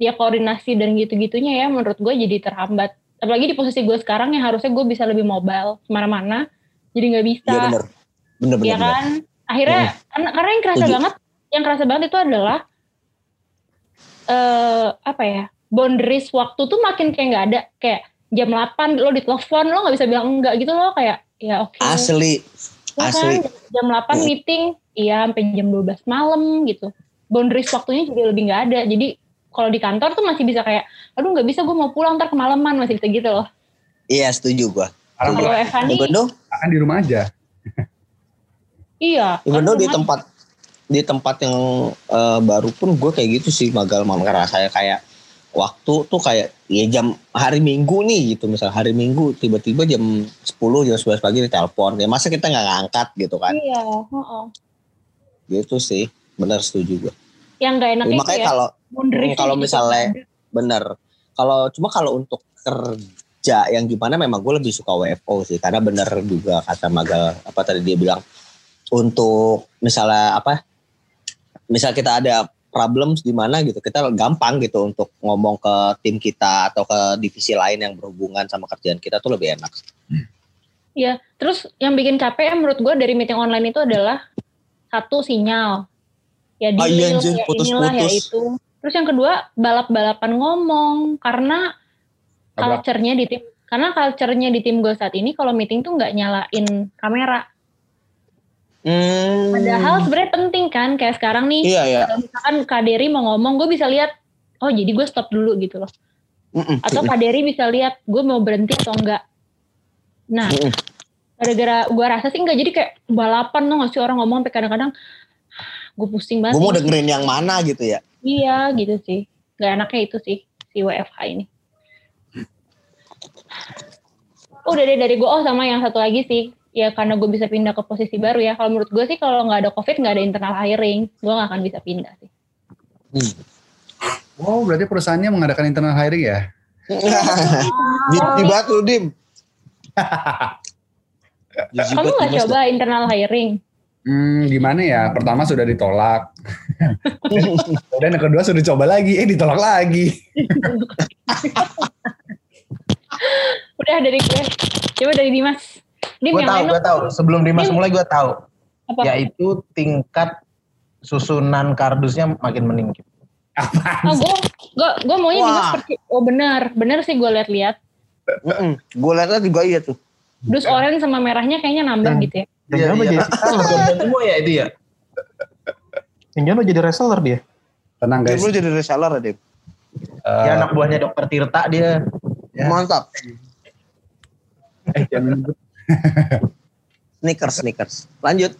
[0.00, 4.48] ya koordinasi dan gitu-gitunya ya menurut gue jadi terhambat apalagi di posisi gue sekarang yang
[4.48, 6.48] harusnya gue bisa lebih mobile ke mana-mana
[6.96, 7.84] jadi nggak bisa Iya bener.
[8.42, 8.66] Bener bener.
[8.66, 8.88] ya bener.
[8.88, 9.04] kan
[9.52, 10.94] akhirnya karena, karena yang kerasa Setuju.
[10.96, 11.14] banget
[11.52, 12.64] yang kerasa banget itu adalah
[14.24, 18.00] eh apa ya boundaries waktu tuh makin kayak nggak ada kayak
[18.32, 22.40] jam 8 lo ditelepon lo nggak bisa bilang enggak gitu loh kayak ya oke Asli.
[22.92, 23.40] Ya Asli.
[23.40, 24.24] kan, jam 8 Hmm.
[24.28, 24.62] meeting,
[24.92, 26.92] iya sampai jam 12 malam gitu.
[27.32, 28.80] Boundaries waktunya juga lebih nggak ada.
[28.84, 29.16] Jadi
[29.48, 30.84] kalau di kantor tuh masih bisa kayak,
[31.16, 33.48] aduh nggak bisa gue mau pulang ntar kemalaman masih bisa gitu loh.
[34.12, 34.88] Iya setuju gua.
[35.16, 35.98] Sekarang Kalau Evan nih,
[36.52, 37.22] akan di rumah aja.
[39.00, 39.28] iya.
[39.48, 40.18] even kan di tempat
[40.92, 41.56] di tempat yang
[41.90, 45.00] eh, baru pun gue kayak gitu sih magal mama rasanya kayak
[45.52, 48.48] waktu tuh kayak ya jam hari minggu nih gitu.
[48.48, 52.00] Misal hari minggu tiba-tiba jam 10 jam 11 pagi ditelepon.
[52.00, 53.52] Ya masa kita nggak ngangkat gitu kan?
[53.56, 54.44] Iya, heeh.
[55.52, 56.08] gitu sih.
[56.32, 57.14] Benar setuju gue
[57.60, 60.04] Yang nggak enaknya makanya kayak kalau boundaries kalau gitu misalnya
[60.48, 60.82] bener.
[61.32, 65.60] Kalau cuma kalau untuk kerja yang gimana memang gue lebih suka WFO sih.
[65.60, 68.20] Karena bener juga kata Magal apa tadi dia bilang
[68.92, 70.71] untuk misalnya apa
[71.72, 76.68] misal kita ada problems di mana gitu kita gampang gitu untuk ngomong ke tim kita
[76.72, 79.72] atau ke divisi lain yang berhubungan sama kerjaan kita tuh lebih enak
[80.92, 84.28] Iya, terus yang bikin capek ya menurut gue dari meeting online itu adalah
[84.92, 85.88] satu sinyal.
[86.60, 87.66] Ya Ah, iya, ya putus-putus.
[87.72, 88.60] inilah ya itu.
[88.84, 91.74] Terus yang kedua balap-balapan ngomong karena
[92.52, 96.92] culture-nya di tim karena culture-nya di tim gue saat ini kalau meeting tuh nggak nyalain
[97.00, 97.48] kamera.
[98.86, 103.22] Hmm, Padahal sebenarnya penting kan kayak sekarang nih iya iya kalau misalkan Kak Dery mau
[103.34, 104.14] ngomong gue bisa lihat
[104.62, 105.90] oh jadi gue stop dulu gitu loh.
[106.52, 106.84] Mm-mm.
[106.84, 109.24] Atau Kak Dery bisa lihat gue mau berhenti atau enggak.
[110.28, 110.70] Nah, Mm-mm.
[111.40, 114.90] gara-gara gue rasa sih enggak jadi kayak balapan tuh nggak sih orang ngomong sampai kadang-kadang
[115.92, 116.56] gue pusing banget.
[116.56, 119.26] gue mau dengerin yang mana gitu ya Iya gitu sih.
[119.58, 120.38] Gak enaknya itu sih
[120.70, 121.44] si WFH ini.
[124.62, 127.76] Udah deh dari gue oh sama yang satu lagi sih ya karena gue bisa pindah
[127.76, 128.56] ke posisi baru ya.
[128.56, 131.60] Kalau menurut gue sih kalau nggak ada covid nggak ada internal hiring, gue nggak akan
[131.60, 132.30] bisa pindah sih.
[134.40, 136.40] Oh, berarti perusahaannya mengadakan internal hiring ya?
[138.42, 139.04] Banget lu Dim
[141.72, 143.60] Kamu nggak coba internal hiring?
[144.02, 145.14] Hmm, gimana ya?
[145.14, 146.34] Pertama sudah ditolak.
[148.02, 150.10] Dan yang kedua sudah coba lagi, eh ditolak lagi.
[153.78, 154.42] Udah dari gue.
[154.98, 155.78] Coba dari Dimas.
[156.22, 156.98] Dim Gue yang tahu, gue tahu.
[157.10, 157.74] Sebelum Dimas Dim.
[157.74, 158.30] mulai gue tahu.
[158.86, 159.00] Apa?
[159.02, 160.38] Yaitu tingkat
[161.02, 163.02] susunan kardusnya makin meningkat.
[164.06, 164.32] Oh, gue,
[164.72, 165.50] gue, gue maunya Wah.
[165.50, 167.76] Dimas seperti, oh benar, benar sih gue lihat-lihat.
[168.94, 169.98] Gue liatnya juga iya tuh.
[170.42, 172.46] Dus oranye sama merahnya kayaknya nambah gitu ya.
[172.70, 173.18] Dan jangan lo jadi
[173.98, 174.66] semua ya itu ya.
[176.32, 177.38] Dan jangan lo jadi reseller dia.
[177.98, 178.42] Tenang Dia guys.
[178.42, 179.36] lu jadi reseller Dim.
[180.22, 182.02] Eh, Ya anak buahnya dokter Tirta dia.
[182.54, 182.66] Ya.
[182.66, 183.10] Mantap.
[184.96, 185.50] eh, jangan.
[187.18, 187.94] Sneakers, sneakers.
[188.18, 188.52] Lanjut.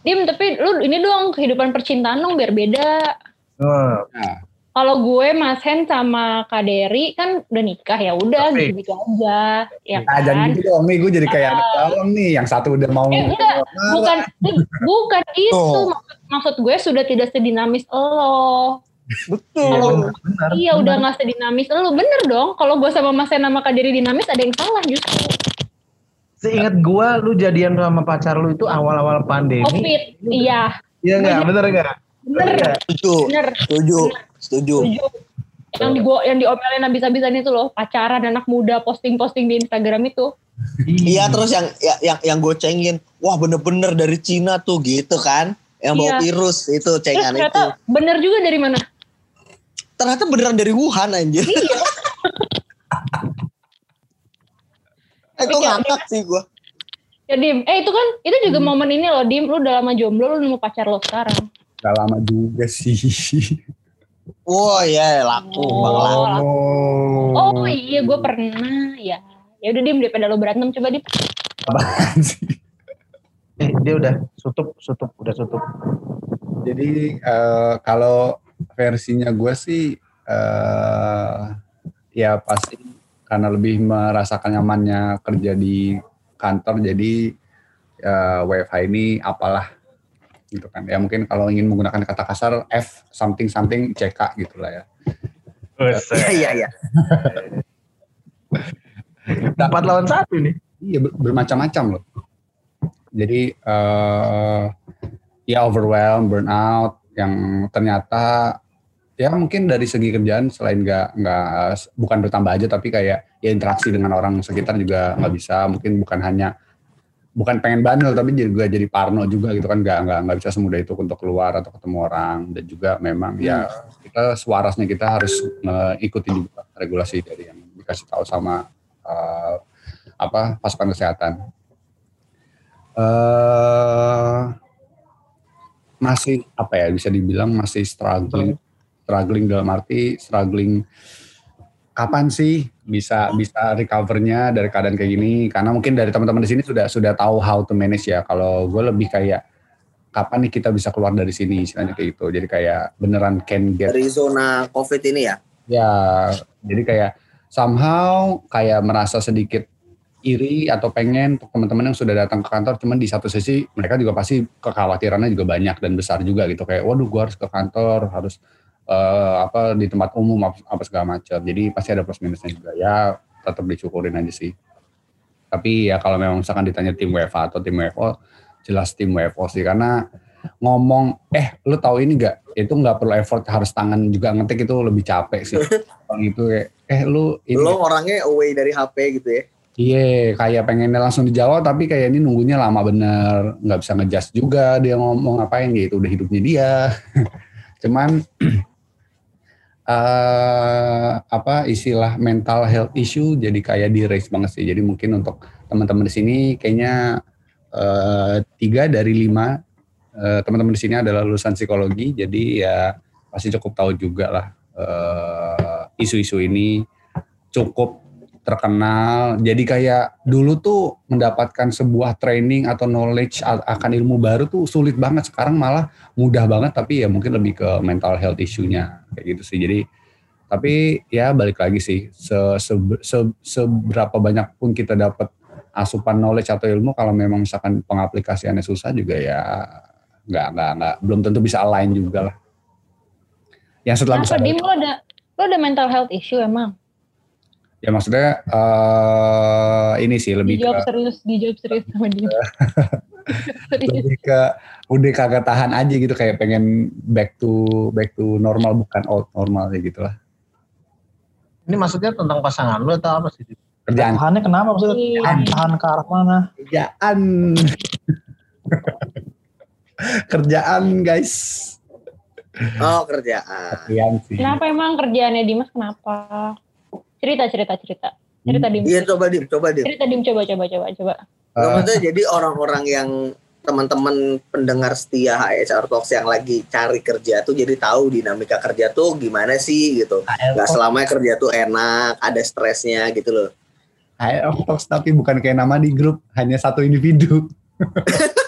[0.00, 2.90] Dim, tapi lu ini dong kehidupan percintaan dong biar beda.
[3.58, 8.90] Oh, Nah, Kalau gue Mas Hen sama Kak Dery kan udah nikah ya udah gitu-gitu
[8.90, 10.50] aja, ya ah, jangan kan?
[10.50, 12.30] gitu dong nih, gue jadi kayak anak bawang nih.
[12.34, 13.54] Yang satu udah mau Eh, enggak,
[13.94, 15.86] bukan Dim, bukan itu Oh.
[15.88, 18.82] maksud, maksud gue sudah tidak sedinamis lo.
[19.30, 20.10] Betul.
[20.10, 20.48] benar.
[20.58, 22.58] Iya udah nggak sedinamis lo, bener dong.
[22.58, 25.22] Kalau gue sama Mas Hen sama Kak Dery dinamis ada yang salah justru.
[26.44, 29.64] Seingat gua lu jadian sama pacar lu itu awal-awal pandemi.
[29.64, 31.40] Covid, iya, Iya enggak?
[31.42, 31.96] Bener enggak?
[32.22, 33.14] bener, Setuju.
[33.24, 33.46] bener.
[33.58, 34.00] Setuju.
[34.36, 34.78] Setuju.
[34.78, 34.78] Setuju.
[35.74, 40.36] Yang di gua yang diomelin habis-habisan itu loh, pacaran anak muda posting-posting di Instagram itu.
[40.86, 45.50] Iya terus yang ya- yang yang gue cengin, wah bener-bener dari Cina tuh gitu kan,
[45.78, 46.20] yang bawa Iya.
[46.22, 47.42] virus itu Terus cengan itu.
[47.42, 48.78] ternyata bener juga dari mana?
[49.94, 51.42] Ternyata beneran dari Wuhan anjir.
[51.42, 51.78] Iya.
[55.34, 56.42] eh gue Oke, ngakak sih gue.
[57.24, 58.68] Ya Dim, eh itu kan itu juga Hmm.
[58.68, 61.48] momen ini loh Dim, lu udah lama jomblo, lu nemu pacar lo sekarang.
[61.80, 62.92] Gak lama juga sih.
[64.44, 65.80] Wah ya laku Oh.
[65.80, 66.52] bang laku.
[67.34, 69.18] Oh iya, gue pernah ya.
[69.58, 71.02] Ya udah Dim, daripada lo berantem coba Dim.
[71.64, 72.60] Apaan sih?
[73.56, 75.62] Eh, dia udah tutup, tutup, udah tutup.
[76.64, 78.36] Jadi eh, kalau
[78.76, 79.84] versinya gue sih
[80.24, 81.40] eh
[82.12, 82.76] ya pasti
[83.24, 85.96] karena lebih merasakan nyamannya kerja di
[86.36, 87.12] kantor jadi
[88.04, 89.72] eh, WFH ini apalah
[90.52, 94.84] gitu kan ya mungkin kalau ingin menggunakan kata kasar F something something CK gitulah ya
[95.74, 96.68] Iya iya iya.
[99.58, 100.54] Empat lawan satu nih.
[100.78, 102.02] Iya ber- bermacam-macam loh.
[103.14, 104.64] Jadi eh
[105.50, 108.58] ya overwhelmed, burnout yang ternyata
[109.14, 111.46] ya mungkin dari segi kerjaan selain nggak nggak
[111.94, 115.70] bukan bertambah aja tapi kayak ya interaksi dengan orang sekitar juga nggak bisa.
[115.70, 116.58] Mungkin bukan hanya
[117.34, 119.82] bukan pengen bandel tapi juga jadi parno juga gitu kan.
[119.82, 122.38] Nggak nggak nggak bisa semudah itu untuk keluar atau ketemu orang.
[122.50, 123.70] Dan juga memang ya
[124.02, 128.66] kita sewarasnya kita harus mengikuti juga regulasi dari yang dikasih tahu sama
[129.06, 129.56] eh,
[130.18, 131.32] apa pasukan kesehatan.
[132.94, 134.42] eh
[136.04, 138.60] masih apa ya bisa dibilang masih struggling,
[139.04, 140.80] struggling dalam arti struggling
[141.94, 145.46] kapan sih bisa bisa recovernya dari keadaan kayak gini?
[145.52, 148.24] Karena mungkin dari teman-teman di sini sudah sudah tahu how to manage ya.
[148.26, 149.46] Kalau gue lebih kayak
[150.10, 152.34] kapan nih kita bisa keluar dari sini istilahnya kayak gitu.
[152.34, 155.36] Jadi kayak beneran can get Dari zona COVID ini ya.
[155.64, 155.92] Ya,
[156.60, 157.10] jadi kayak
[157.48, 159.64] somehow kayak merasa sedikit
[160.24, 164.00] iri atau pengen untuk teman-teman yang sudah datang ke kantor, cuman di satu sisi mereka
[164.00, 168.08] juga pasti kekhawatirannya juga banyak dan besar juga gitu kayak, waduh, gua harus ke kantor,
[168.08, 168.40] harus
[168.88, 171.38] eh, apa di tempat umum apa, apa segala macam.
[171.40, 172.70] Jadi pasti ada plus minusnya juga.
[172.76, 174.52] Ya tetap disyukurin aja sih.
[175.48, 178.18] Tapi ya kalau memang misalkan ditanya tim WFA atau tim WFO,
[178.64, 180.08] jelas tim WFO sih karena
[180.60, 184.74] ngomong eh lu tahu ini gak itu nggak perlu effort harus tangan juga ngetik itu
[184.84, 185.58] lebih capek sih
[186.08, 189.42] Orang itu kayak eh lu ini Lo orangnya away dari HP gitu ya.
[189.74, 194.78] iya kayak pengennya langsung dijawab tapi kayak ini nunggunya lama bener nggak bisa ngejudge juga
[194.78, 196.70] dia ngomong ngapain gitu udah hidupnya dia
[197.82, 198.22] cuman
[199.84, 204.64] eh apa istilah mental health issue jadi kayak di raise banget sih.
[204.64, 207.20] Jadi mungkin untuk teman-teman di sini kayaknya
[207.72, 209.60] eh, tiga dari lima
[210.16, 212.16] eh, teman-teman di sini adalah lulusan psikologi.
[212.16, 212.96] Jadi ya
[213.28, 216.80] pasti cukup tahu juga lah eh, isu-isu ini
[217.52, 218.03] cukup
[218.44, 219.40] terkenal.
[219.40, 225.32] Jadi kayak dulu tuh mendapatkan sebuah training atau knowledge akan ilmu baru tuh sulit banget.
[225.32, 229.02] Sekarang malah mudah banget tapi ya mungkin lebih ke mental health issue-nya.
[229.16, 229.58] Kayak gitu sih.
[229.58, 229.78] Jadi
[230.44, 232.12] tapi ya balik lagi sih.
[232.12, 235.32] Se, se- se- seberapa banyak pun kita dapat
[235.74, 239.40] asupan knowledge atau ilmu kalau memang misalkan pengaplikasiannya susah juga ya
[240.24, 242.36] nggak nggak nggak belum tentu bisa align juga lah.
[243.84, 244.92] Yang setelah Kenapa Dim lo ada
[245.34, 246.78] lo ada mental health issue emang?
[247.84, 252.32] Ya maksudnya eh ini sih lebih ke Dijawab serius, dijawab serius sama dia.
[253.76, 254.40] lebih ke
[254.88, 259.68] udah kagak tahan aja gitu kayak pengen back to back to normal bukan old normal
[259.68, 260.16] kayak gitu lah.
[261.68, 263.44] Ini maksudnya tentang pasangan lu atau apa sih?
[263.84, 264.96] Kerjaan Tahannya kenapa maksudnya?
[264.96, 265.20] Iya.
[265.20, 266.38] Tahan, tahan ke arah mana?
[266.56, 267.18] kerjaan
[270.32, 271.32] kerjaan guys.
[272.80, 273.76] Oh kerjaan.
[273.84, 274.40] Kerjaan sih.
[274.40, 276.56] Kenapa emang kerjaannya Dimas kenapa?
[277.24, 278.08] Cerita, cerita, cerita.
[278.44, 278.84] Cerita Dim.
[278.84, 279.88] Iya coba dim, coba dim.
[279.88, 281.14] Cerita Dim, coba, coba, coba, coba.
[281.56, 283.08] Maksudnya jadi orang-orang yang
[283.64, 289.16] teman-teman pendengar setia HR Talks yang lagi cari kerja tuh jadi tahu dinamika kerja tuh
[289.16, 290.20] gimana sih gitu.
[290.28, 293.48] Gak selamanya kerja tuh enak, ada stresnya gitu loh.
[294.20, 297.48] HR Talks tapi bukan kayak nama di grup, hanya satu individu.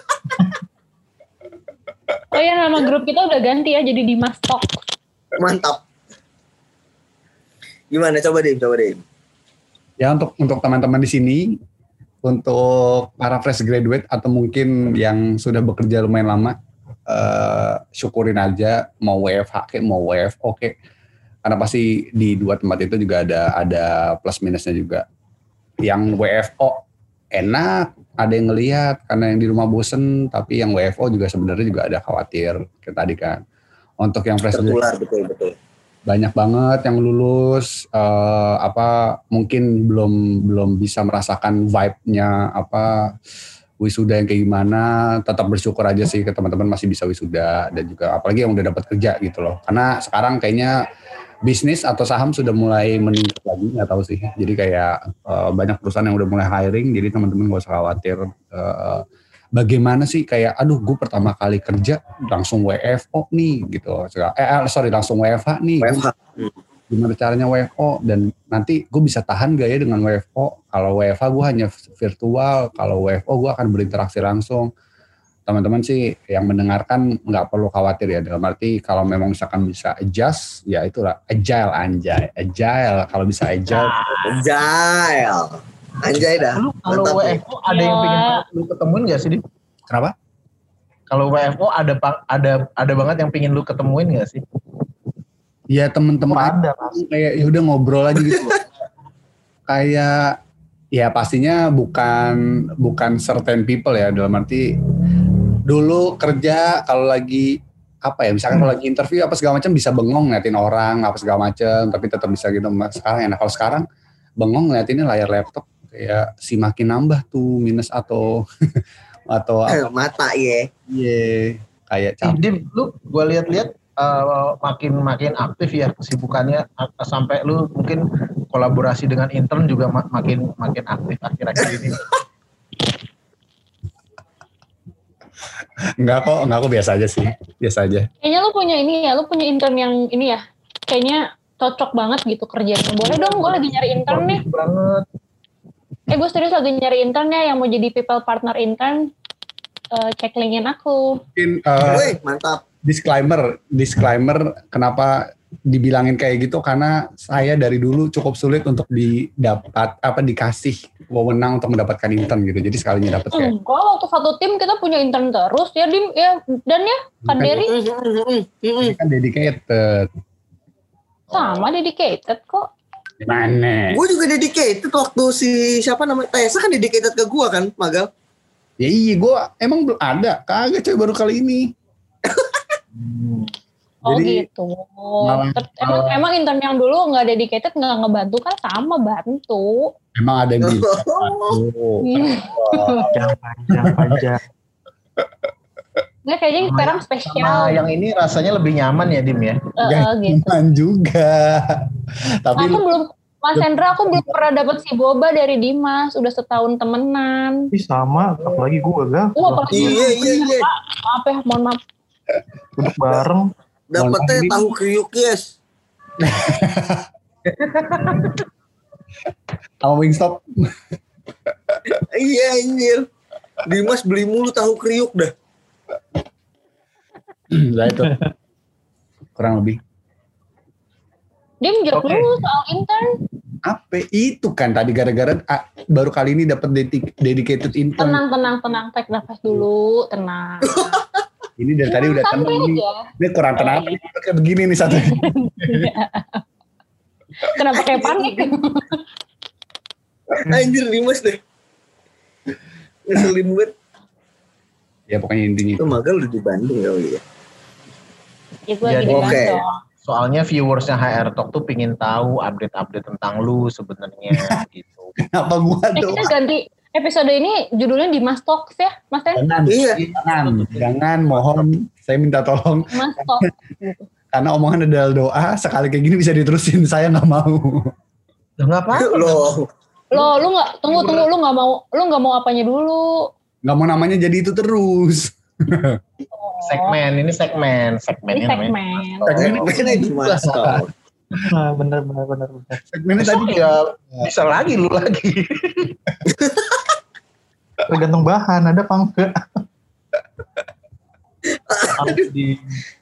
[2.37, 4.61] Oh ya, nama grup kita udah ganti ya, jadi Dimas Talk.
[5.41, 5.89] Mantap.
[7.87, 8.99] Gimana coba dim, coba dim.
[9.97, 11.39] Ya untuk untuk teman-teman di sini,
[12.21, 16.53] untuk para fresh graduate atau mungkin yang sudah bekerja lumayan lama,
[17.07, 20.77] eh, syukurin aja mau WFH kayak mau WFO kayak
[21.41, 23.85] karena pasti di dua tempat itu juga ada ada
[24.19, 25.01] plus minusnya juga.
[25.79, 26.71] Yang WFO
[27.31, 31.83] enak, ada yang ngelihat karena yang di rumah bosen, tapi yang WFO juga sebenarnya juga
[31.87, 33.39] ada khawatir kayak tadi kan.
[33.97, 35.53] Untuk yang fresh graduate betul betul.
[36.07, 40.13] Banyak banget yang lulus eh, apa mungkin belum
[40.47, 43.19] belum bisa merasakan vibe-nya apa
[43.77, 44.83] wisuda yang kayak gimana.
[45.27, 48.87] Tetap bersyukur aja sih ke teman-teman masih bisa wisuda dan juga apalagi yang udah dapat
[48.87, 49.59] kerja gitu loh.
[49.67, 50.87] Karena sekarang kayaknya
[51.45, 54.23] bisnis atau saham sudah mulai meningkat lagi nggak tahu sih.
[54.23, 58.17] Jadi kayak eh, banyak perusahaan yang udah mulai hiring jadi teman-teman gak usah khawatir
[58.57, 59.01] Eh,
[59.51, 64.07] bagaimana sih kayak aduh gue pertama kali kerja langsung WFO nih gitu.
[64.37, 65.81] Eh eh, sorry langsung WFH nih.
[65.83, 66.09] WFH.
[66.87, 71.45] gimana caranya WFO dan nanti gue bisa tahan gak ya dengan WFO kalau WFH gue
[71.51, 71.67] hanya
[71.99, 74.71] virtual kalau WFO gue akan berinteraksi langsung.
[75.47, 80.67] Teman-teman sih yang mendengarkan nggak perlu khawatir ya dalam arti kalau memang misalkan bisa adjust
[80.67, 82.31] ya itulah agile anjay.
[82.35, 83.91] Agile kalau bisa agile.
[84.27, 85.76] Agile.
[86.01, 86.55] Anjay dah.
[86.57, 87.17] Lu kalau.
[87.17, 88.03] WFO ada yang Ya.
[88.03, 88.21] pengen
[88.53, 89.31] lu ketemuin gak sih?
[89.31, 89.43] Dim?
[89.83, 90.19] kenapa
[91.05, 91.95] Kalau WFO ada
[92.27, 94.43] ada ada banget yang pengen lu ketemuin gak sih?
[95.67, 97.11] ya teman-teman Ada pasti.
[97.11, 98.39] kayak ya udah ngobrol aja gitu
[99.67, 100.47] kayak
[100.89, 102.35] ya pastinya bukan
[102.73, 104.79] bukan certain people ya dalam arti
[105.67, 107.59] dulu kerja kalau lagi
[107.99, 111.51] apa ya misalkan kalau lagi interview apa segala macam bisa bengong ngeliatin orang apa segala
[111.51, 113.83] macam tapi tetap bisa gitu sekarang enak kalau sekarang
[114.39, 118.45] bengong ngeliatinnya layar laptop kayak si makin nambah tuh minus atau
[119.27, 120.71] atau Eh, apa mata ya.
[120.87, 124.23] ye kayak Eh, capek Dim, lu gue lihat-lihat eh,
[124.59, 126.67] makin makin aktif ya kesibukannya
[127.01, 128.07] sampai lu mungkin
[128.49, 131.89] kolaborasi dengan intern juga ma- makin makin aktif akhir-akhir ini.
[136.01, 137.27] enggak kok enggak kok biasa aja sih
[137.61, 140.41] biasa aja Kayaknya lu punya ini ya, lu punya intern yang ini ya,
[140.83, 142.91] kayaknya cocok banget gitu kerjanya.
[142.97, 144.41] Boleh dong, gue lagi nyari intern nih.
[144.49, 145.05] Banget.
[146.07, 149.11] Eh gue serius lagi nyari intern ya yang mau jadi people partner intern.
[149.87, 151.23] Eh, cek linkin aku.
[151.23, 152.67] mungkin eh, Wih, mantap.
[152.83, 160.21] disclaimer, disclaimer kenapa dibilangin kayak gitu karena saya dari dulu cukup sulit untuk didapat apa
[160.23, 160.75] dikasih
[161.07, 162.59] wewenang untuk mendapatkan intern gitu.
[162.63, 166.43] Jadi sekalinya dapat kayak Enggak, waktu satu tim kita punya intern terus ya Dim ya
[166.67, 167.67] dan ya kan Derry
[168.63, 170.11] ini kan dedicated.
[171.27, 172.76] sama dedicated kok.
[173.17, 173.93] Gimana?
[173.93, 175.49] Gue juga dedicated waktu si
[175.79, 178.13] siapa namanya Tessa kan dedicated ke gue kan, Magal.
[178.77, 180.41] Ya iya gue emang belum ada.
[180.43, 181.61] Kagak coy baru kali ini.
[184.07, 184.71] Oh Jadi, gitu.
[185.27, 189.99] malah- emang malah- emang intern yang dulu nggak dedicated nggak ngebantu kan sama bantu.
[190.15, 190.91] Emang ada yang bisa.
[191.11, 192.07] Oh.
[192.71, 194.43] Panjang, panjang, panjang.
[196.27, 199.55] Nggak kayaknya sekarang Sama spesial yang ini rasanya lebih nyaman ya Dim ya.
[199.63, 200.43] Eh, eh, gitu.
[200.43, 201.33] Jangan juga.
[202.43, 203.03] Tapi Aku lu- belum
[203.37, 207.71] Mas Hendra aku belum pernah dapat si boba dari Dimas, udah setahun temenan.
[207.71, 209.39] Ih sama, apalagi gue gak.
[209.39, 210.61] Wah, apalagi Iya, iya, iya.
[211.07, 211.79] maaf ya, mohon maaf.
[212.75, 213.43] Duduk bareng.
[213.87, 215.63] Dapetnya Mohon tahu kriuk yes.
[219.79, 220.43] sama Wingstop.
[222.19, 222.99] Iya anjir.
[223.71, 225.31] Dimas beli mulu tahu kriuk dah.
[227.51, 228.03] Nah itu.
[229.33, 229.79] Kurang lebih.
[231.57, 232.13] Dim jawab Oke.
[232.13, 233.09] dulu soal intern.
[233.65, 238.13] Apa itu kan tadi gara-gara ah, baru kali ini dapat dedi- dedicated intern.
[238.13, 238.87] Tenang, tenang, tenang.
[238.93, 240.61] Tarik nafas dulu, tenang.
[241.57, 242.77] Ini dari tadi udah tenang nih.
[242.77, 242.91] aja.
[243.17, 244.93] Ini kurang tenang nih, kayak begini nih satu.
[247.57, 248.37] Kenapa kayak panik?
[250.53, 251.41] Anjir Dimas deh.
[253.09, 253.71] Ngeselin banget.
[255.07, 257.23] Ya pokoknya intinya Itu udah di Bandung ya Uli ya.
[258.67, 259.55] Ya gue Jadi- lagi di.
[259.55, 259.85] Bandung.
[259.97, 264.31] Soalnya viewersnya HR Talk tuh pingin tahu update-update tentang lu sebenarnya
[264.71, 265.11] gitu.
[265.13, 266.15] kenapa gua Eh, doang?
[266.15, 266.59] kita ganti
[266.93, 269.43] episode ini judulnya Dimas Talks ya, Mas Ten?
[269.43, 269.93] Jangan, Iya.
[269.99, 271.57] jangan, jangan, mohon
[271.99, 273.35] saya minta tolong Mas gitu.
[274.31, 277.57] karena omongan adalah doa sekali kayak gini bisa diterusin saya nggak mau
[278.55, 278.95] nggak apa-apa.
[279.13, 279.67] Loh,
[280.07, 283.35] Lo, lu nggak tunggu tunggu, lu nggak mau, lu nggak mau apanya dulu?
[283.67, 285.35] Nggak mau namanya jadi itu terus
[286.71, 289.35] segmen ini segmen Ini segmennya namanya.
[289.35, 289.67] segmen.
[289.67, 290.87] segmennya Dimas Talk.
[291.27, 292.79] Nah, bener bener bener bener.
[292.87, 293.73] segmennya Besok tadi ya
[294.23, 295.27] bisa lagi lu lagi.
[297.91, 299.35] Tergantung bahan ada apa enggak.
[301.99, 302.55] Harus di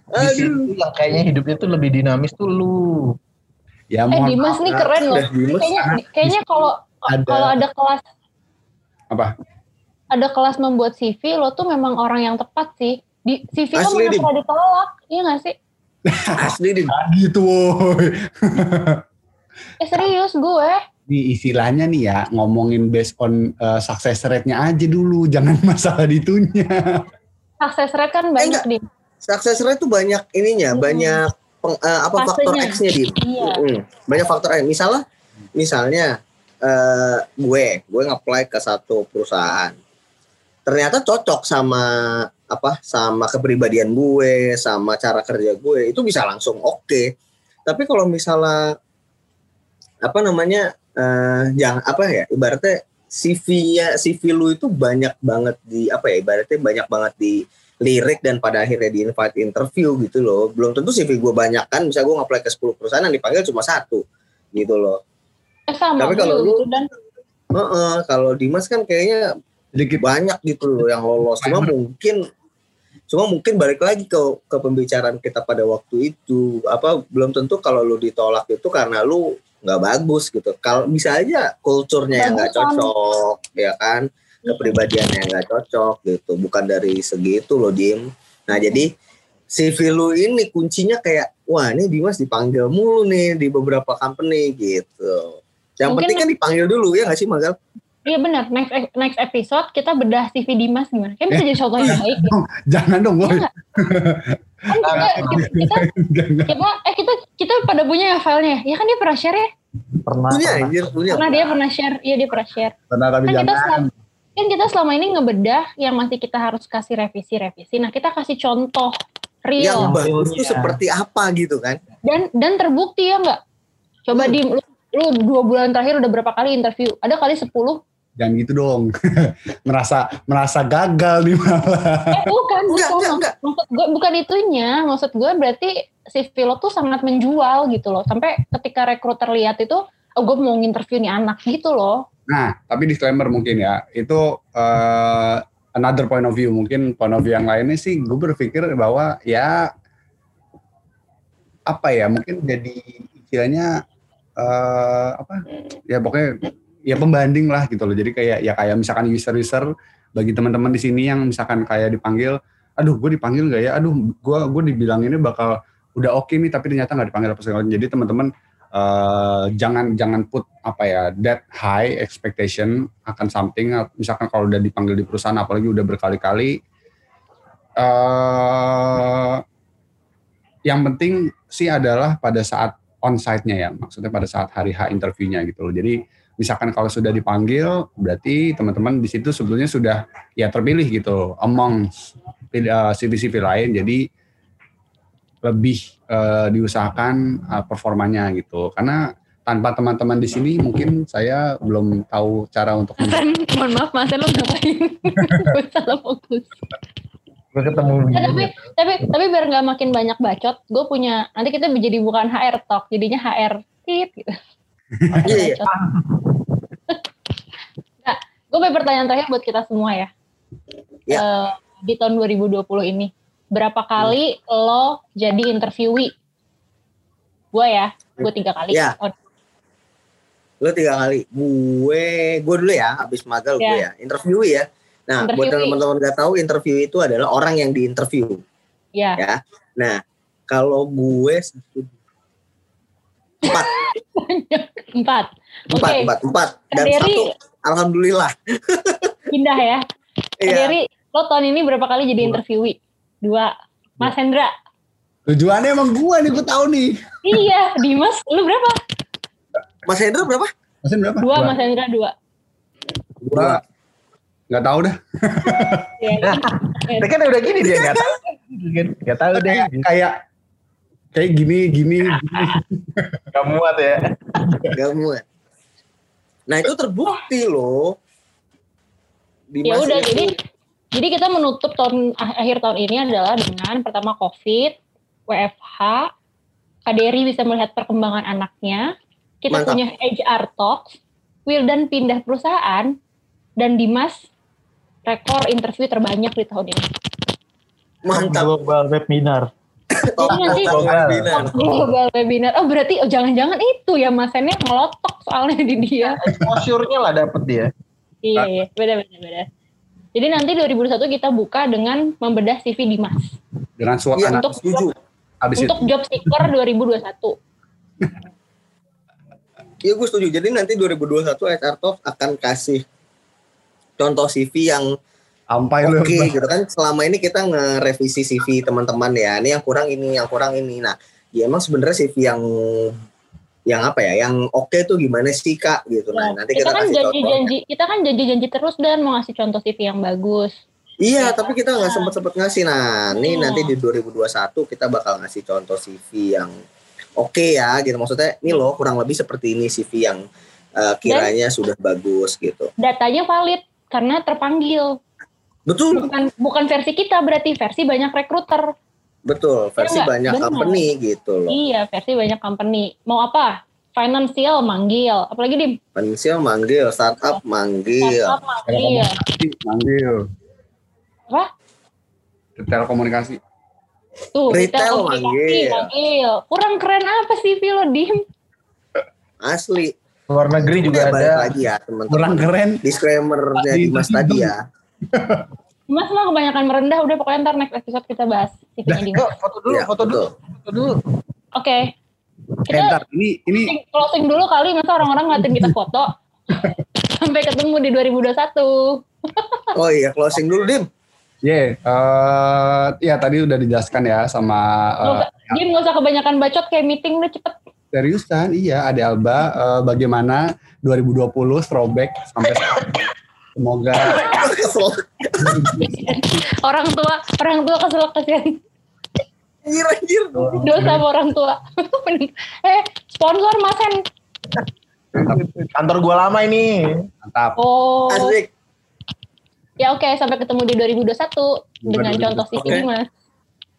[0.05, 2.81] di situ kayaknya hidupnya tuh lebih dinamis tuh lu.
[3.93, 5.21] ya Eh Dimas nih keren loh.
[5.21, 5.61] Udah Dimas.
[5.61, 5.83] Kayaknya
[6.17, 6.73] kayaknya kalau
[7.29, 8.01] kalau ada kelas
[9.13, 9.37] apa
[10.15, 12.95] ada kelas membuat CV lo tuh memang orang yang tepat sih.
[13.21, 15.55] Di CV lo mana pernah ditolak, iya gak sih?
[16.47, 16.89] Asli Dim.
[17.15, 18.13] gitu woi
[19.81, 20.73] Eh serius gue.
[21.05, 26.65] di istilahnya nih ya ngomongin based on uh, success rate-nya aja dulu jangan masalah ditunya
[27.55, 28.81] Success rate kan banyak enggak.
[28.81, 28.89] di.
[29.21, 30.81] Sukses rate tuh banyak ininya, Hmm.
[30.81, 32.63] banyak peng- eh, apa faktor Fasenya.
[32.69, 33.09] X-nya Dim.
[33.21, 33.51] Iya.
[33.57, 34.61] Mm, banyak faktor X.
[34.65, 35.01] Misalnya,
[35.51, 36.07] misalnya
[36.59, 39.73] eh, gue, gue nge-apply ke satu perusahaan.
[40.65, 41.85] Ternyata cocok sama
[42.49, 42.81] apa?
[42.81, 47.03] Sama kepribadian gue, sama cara kerja gue, itu bisa langsung oke.
[47.65, 48.81] Tapi kalau misalnya
[50.01, 50.73] apa namanya?
[50.95, 52.25] eh jangan apa ya?
[52.31, 56.23] Ibaratnya CV-nya CV lu itu banyak banget di apa ya?
[56.23, 57.35] Ibaratnya banyak banget di
[57.83, 60.55] lirik dan pada akhirnya di invite interview gitu loh.
[60.55, 63.61] Belum tentu CV gue banyak kan, bisa gue nge-apply ke 10 perusahaan yang dipanggil cuma
[63.67, 64.07] satu
[64.55, 65.03] gitu loh.
[65.67, 66.85] Eh sama Tapi kalau lu- gitu dan
[67.55, 69.39] Heeh, kalau Dimas kan kayaknya
[69.75, 71.43] sedikit banyak gitu loh yang lolos.
[71.43, 72.31] Cuma mungkin
[73.05, 74.17] cuma mungkin balik lagi ke
[74.47, 79.35] ke pembicaraan kita pada waktu itu apa belum tentu kalau lu ditolak itu karena lu
[79.67, 80.55] nggak bagus gitu.
[80.63, 84.07] Kalau bisa aja kulturnya yang nggak cocok ya kan,
[84.47, 86.33] kepribadiannya yang nggak cocok gitu.
[86.39, 88.15] Bukan dari segi itu loh Dim.
[88.47, 88.95] Nah jadi
[89.45, 95.43] CV lu ini kuncinya kayak wah ini Dimas dipanggil mulu nih di beberapa company gitu.
[95.75, 97.59] Yang Mungkin- penting kan dipanggil dulu ya nggak sih Magal?
[98.05, 98.45] Iya benar.
[98.49, 101.17] Next next episode kita bedah CV Dimas gimana?
[101.17, 102.19] Kayak bisa jadi contoh yang baik.
[102.21, 102.31] Ya.
[102.77, 103.49] jangan dong woi Iya.
[104.65, 105.07] Kan kita,
[105.53, 108.59] kita, kita, kita, eh kita kita pada punya ya filenya.
[108.63, 109.49] Ya kan dia pernah share ya.
[110.05, 110.31] Pernah.
[110.31, 110.65] punya pernah.
[110.65, 111.97] anjir punya Pernah dia pernah share.
[112.01, 112.75] Iya dia pernah share.
[112.87, 113.89] Benar, tapi Kan kita jangan selama,
[114.35, 117.77] kan kita selama ini ngebedah yang masih kita harus kasih revisi-revisi.
[117.77, 118.93] Nah kita kasih contoh
[119.45, 120.51] yang real bagus tuh Iya.
[120.57, 123.41] seperti apa gitu kan dan dan terbukti ya nggak?
[124.03, 124.33] Coba Hmm.
[124.33, 124.61] di lu,
[124.93, 126.89] lu dua bulan terakhir udah berapa kali interview?
[127.01, 127.53] Ada kali 10
[128.15, 128.83] jangan gitu dong
[129.69, 133.15] merasa merasa gagal nih malah Eh bukan, enggak bukan.
[133.19, 134.71] enggak enggak Maksud gue bukan itunya.
[134.85, 135.71] Maksud gue berarti
[136.09, 138.05] CV lo tuh sangat menjual gitu loh.
[138.05, 142.13] Sampai ketika rekruter lihat itu, oh gue mau nginterview nih anak gitu loh.
[142.25, 145.39] Nah, tapi disclaimer mungkin ya, itu eh,
[145.77, 146.53] another point of view.
[146.53, 149.77] Mungkin point of view yang lainnya sih, gue berpikir bahwa ya
[151.65, 152.75] apa ya, mungkin jadi
[153.25, 153.85] istilahnya
[154.37, 155.35] eh, apa?
[155.85, 156.41] Ya pokoknya
[156.85, 157.97] ya pembanding lah gitu loh.
[157.97, 159.73] Jadi kayak ya kayak misalkan user-user
[160.13, 162.39] bagi teman-teman di sini yang misalkan kayak dipanggil,
[162.77, 163.73] aduh gue dipanggil nggak ya?
[163.81, 165.65] Aduh gue gue dibilang ini bakal
[165.97, 167.65] udah oke nih, tapi ternyata nggak dipanggil apa segala.
[167.65, 168.29] Jadi teman-teman
[168.71, 174.97] eh, jangan jangan put apa ya that high expectation akan something misalkan kalau udah dipanggil
[174.97, 176.65] di perusahaan apalagi udah berkali-kali
[177.75, 179.37] eh
[180.65, 185.69] yang penting sih adalah pada saat on-site-nya ya maksudnya pada saat hari H interviewnya gitu
[185.69, 191.39] loh jadi misalkan kalau sudah dipanggil berarti teman-teman di situ sebetulnya sudah ya terpilih gitu
[191.39, 191.87] among
[192.51, 193.99] uh, CV-CV lain jadi
[195.45, 195.77] lebih
[196.09, 197.15] eh, diusahakan
[197.45, 199.13] eh, performanya gitu karena
[199.45, 204.25] tanpa teman-teman di sini mungkin saya belum tahu cara untuk Ren, mohon maaf mas, lo
[204.25, 204.97] ngapain?
[205.53, 206.49] gue salah fokus.
[207.53, 208.25] Gue ketemu Eh, begini.
[208.25, 212.65] tapi tapi tapi biar nggak makin banyak bacot, gue punya nanti kita jadi bukan HR
[212.65, 214.33] talk, jadinya HR tit gitu.
[215.29, 215.57] Iya, iya.
[218.05, 218.17] nah,
[218.51, 220.09] gue punya pertanyaan terakhir buat kita semua ya.
[221.05, 221.19] Ya.
[221.21, 221.51] Eh,
[221.85, 223.13] di tahun 2020 ini,
[223.51, 226.13] berapa kali lo jadi interviewee?
[227.55, 228.75] Gue ya, gue tiga kali.
[228.75, 228.99] Ya.
[228.99, 229.13] Oh,
[230.63, 231.29] Lo tiga kali.
[231.29, 233.93] Gue, gue dulu ya, abis magal gue ya.
[234.01, 234.71] Interview ya.
[235.05, 235.69] Nah, buat Interviewee.
[235.69, 238.41] teman-teman gak tahu, interview itu adalah orang yang diinterview.
[238.95, 239.13] ya.
[239.21, 239.35] Ya.
[239.77, 240.01] Nah,
[240.49, 241.37] kalau gue
[243.51, 243.67] empat,
[244.95, 245.27] Empat.
[245.71, 246.49] Empat, empat, empat.
[246.73, 247.23] Dan Dari- satu,
[247.67, 248.31] alhamdulillah.
[249.33, 249.79] Pindah ya.
[250.39, 250.55] Iya.
[250.67, 250.81] Dari
[251.11, 252.79] lo tahun ini berapa kali jadi interviewee?
[253.23, 253.55] Dua.
[253.99, 254.51] Mas Hendra.
[255.25, 256.99] Tujuannya emang gua nih, gua tahu nih.
[257.25, 258.71] Iya, Dimas, lu berapa?
[259.89, 260.47] Mas Hendra berapa?
[260.85, 261.19] Mesin berapa?
[261.25, 262.11] Dua, Mas Hendra dua.
[263.25, 263.65] Gua
[264.53, 264.97] nggak tahu dah.
[266.05, 266.33] Iya.
[267.01, 268.13] Dia kan udah gini dia nggak tahu.
[269.01, 269.55] Nggak tahu deh.
[269.81, 270.29] Kayak
[271.15, 271.99] kayak gini gini.
[272.11, 272.45] gini.
[273.31, 273.97] Gak muat ya.
[274.75, 275.25] Gak muat.
[276.45, 277.97] Nah itu terbukti loh.
[279.49, 280.25] Ya udah itu- jadi
[280.91, 284.73] jadi kita menutup tahun ah- akhir tahun ini adalah dengan pertama COVID,
[285.27, 285.79] WFH,
[286.85, 288.95] Kaderi bisa melihat perkembangan anaknya,
[289.41, 289.73] kita Mantap.
[289.75, 291.01] punya HR Talks,
[291.43, 292.95] Wildan pindah perusahaan,
[293.57, 294.29] dan Dimas
[295.03, 296.87] rekor interview terbanyak di tahun ini.
[298.05, 298.45] mantap.
[298.45, 299.43] Global webinar.
[300.13, 301.43] Top nanti- global webinar.
[301.51, 302.53] Global webinar.
[302.57, 306.21] Oh berarti oh jangan-jangan itu ya Mas Ennya ngelotok soalnya di dia.
[306.29, 307.67] Exposure-nya lah dapet dia.
[308.21, 309.43] iya iya beda beda beda.
[310.15, 313.19] Jadi nanti 2021 kita buka dengan membedah CV Dimas
[313.75, 314.87] Dengan Iya, suasana Untuk- setuju.
[315.37, 317.37] habis itu untuk job seeker 2021.
[319.81, 320.29] Iya gue setuju.
[320.31, 322.89] Jadi nanti 2021 HR Talk akan kasih
[323.95, 324.97] contoh CV yang
[325.45, 326.65] sampai oke gitu kan.
[326.67, 329.39] Selama ini kita nge-revisi CV teman-teman ya.
[329.41, 330.81] Ini yang kurang ini, yang kurang ini.
[330.81, 330.97] Nah,
[331.31, 332.41] ya emang sebenarnya CV yang
[333.65, 336.13] yang apa ya, yang oke tuh gimana sih kak gitu.
[336.13, 336.97] Nah, Ya, nanti kita, kita, kan contoh.
[337.01, 340.53] janji-janji, kita kan janji-janji terus dan mau ngasih contoh CV yang bagus.
[341.01, 342.63] Iya, Ya, tapi kita nggak sempet sempet ngasih.
[342.69, 343.41] Nah, ini Iya.
[343.41, 346.53] nanti di 2021 kita bakal ngasih contoh CV yang
[347.17, 347.97] oke ya, gitu.
[347.97, 350.19] Maksudnya ini loh kurang lebih seperti ini CV yang
[350.75, 352.69] eh, kiranya sudah bagus gitu.
[352.77, 354.99] Datanya valid karena terpanggil.
[355.65, 358.77] Betul, Bukan bukan versi kita berarti versi banyak rekruter.
[359.21, 359.73] betul.
[359.73, 360.11] Versi Iya nggak?
[360.11, 360.45] banyak Benar.
[360.45, 361.49] company gitu loh.
[361.49, 362.85] Iya, versi banyak company.
[363.03, 363.65] Mau apa?
[363.91, 368.11] Financial manggil, apalagi di Financial manggil, startup manggil.
[368.21, 369.07] startup manggil.
[369.63, 370.15] Manggil.
[371.25, 371.45] Apa?
[372.57, 373.35] Telekomunikasi.
[374.31, 375.69] Tuh, Retail komunikasi, manggil.
[375.71, 376.31] manggil.
[376.45, 378.17] Kurang keren apa CV lo, Dim?
[379.39, 379.95] Asli.
[380.25, 381.33] Luar negeri juga Ya, ada.
[381.43, 382.11] lagi ya teman-teman.
[382.11, 382.69] Kurang keren.
[382.79, 384.15] Disclaimer-nya Tadi Dimas itu.
[384.15, 384.57] tadi ya.
[385.85, 388.57] Mas mah kebanyakan merendah, udah pokoknya ntar next episode kita bahas.
[388.75, 390.27] Yuk, foto dulu, Iya, foto dulu,
[390.59, 390.93] foto dulu.
[391.53, 391.77] Oke.
[391.77, 391.85] Eh,
[392.63, 396.03] Kita ntar, ini ini closing- closing dulu kali, masa orang-orang ngeliatin kita foto.
[397.19, 399.05] Sampai ketemu di 2021.
[399.75, 400.85] Oh iya, closing dulu Dim.
[401.39, 404.61] ya eh, ya tadi udah dijelaskan ya sama
[404.95, 407.53] eh, gak- Dim gak usah kebanyakan bacot kayak meeting lu cepet.
[407.87, 411.29] seriusan iya Ade Alba eh, bagaimana 2020
[411.63, 412.89] throwback sampai sekarang.
[413.55, 413.95] semoga
[414.59, 414.89] Kesel.
[416.69, 418.47] Orang tua, orang tua kesel kasihan.
[419.65, 420.23] Anjir, anjir.
[420.65, 421.55] Dosa sama orang tua.
[422.69, 423.95] eh, sponsor Mas Hen.
[425.73, 426.85] Kantor gua lama ini.
[427.21, 428.13] mantap Oh.
[428.13, 428.53] Asik.
[429.81, 430.75] Ya oke, sampai ketemu di
[431.05, 432.73] 2021 dengan contoh CV Oke.
[432.81, 433.09] Dimas.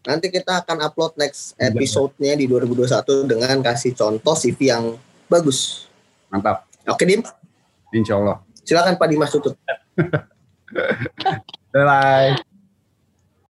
[0.05, 4.85] Nanti kita akan upload next episode-nya di 2021 dengan kasih contoh CV yang
[5.25, 5.89] bagus.
[6.29, 7.25] mantap Oke Dim,
[7.89, 9.55] insya Allah silakan Pak Dimas tutup.
[11.71, 12.54] bye bye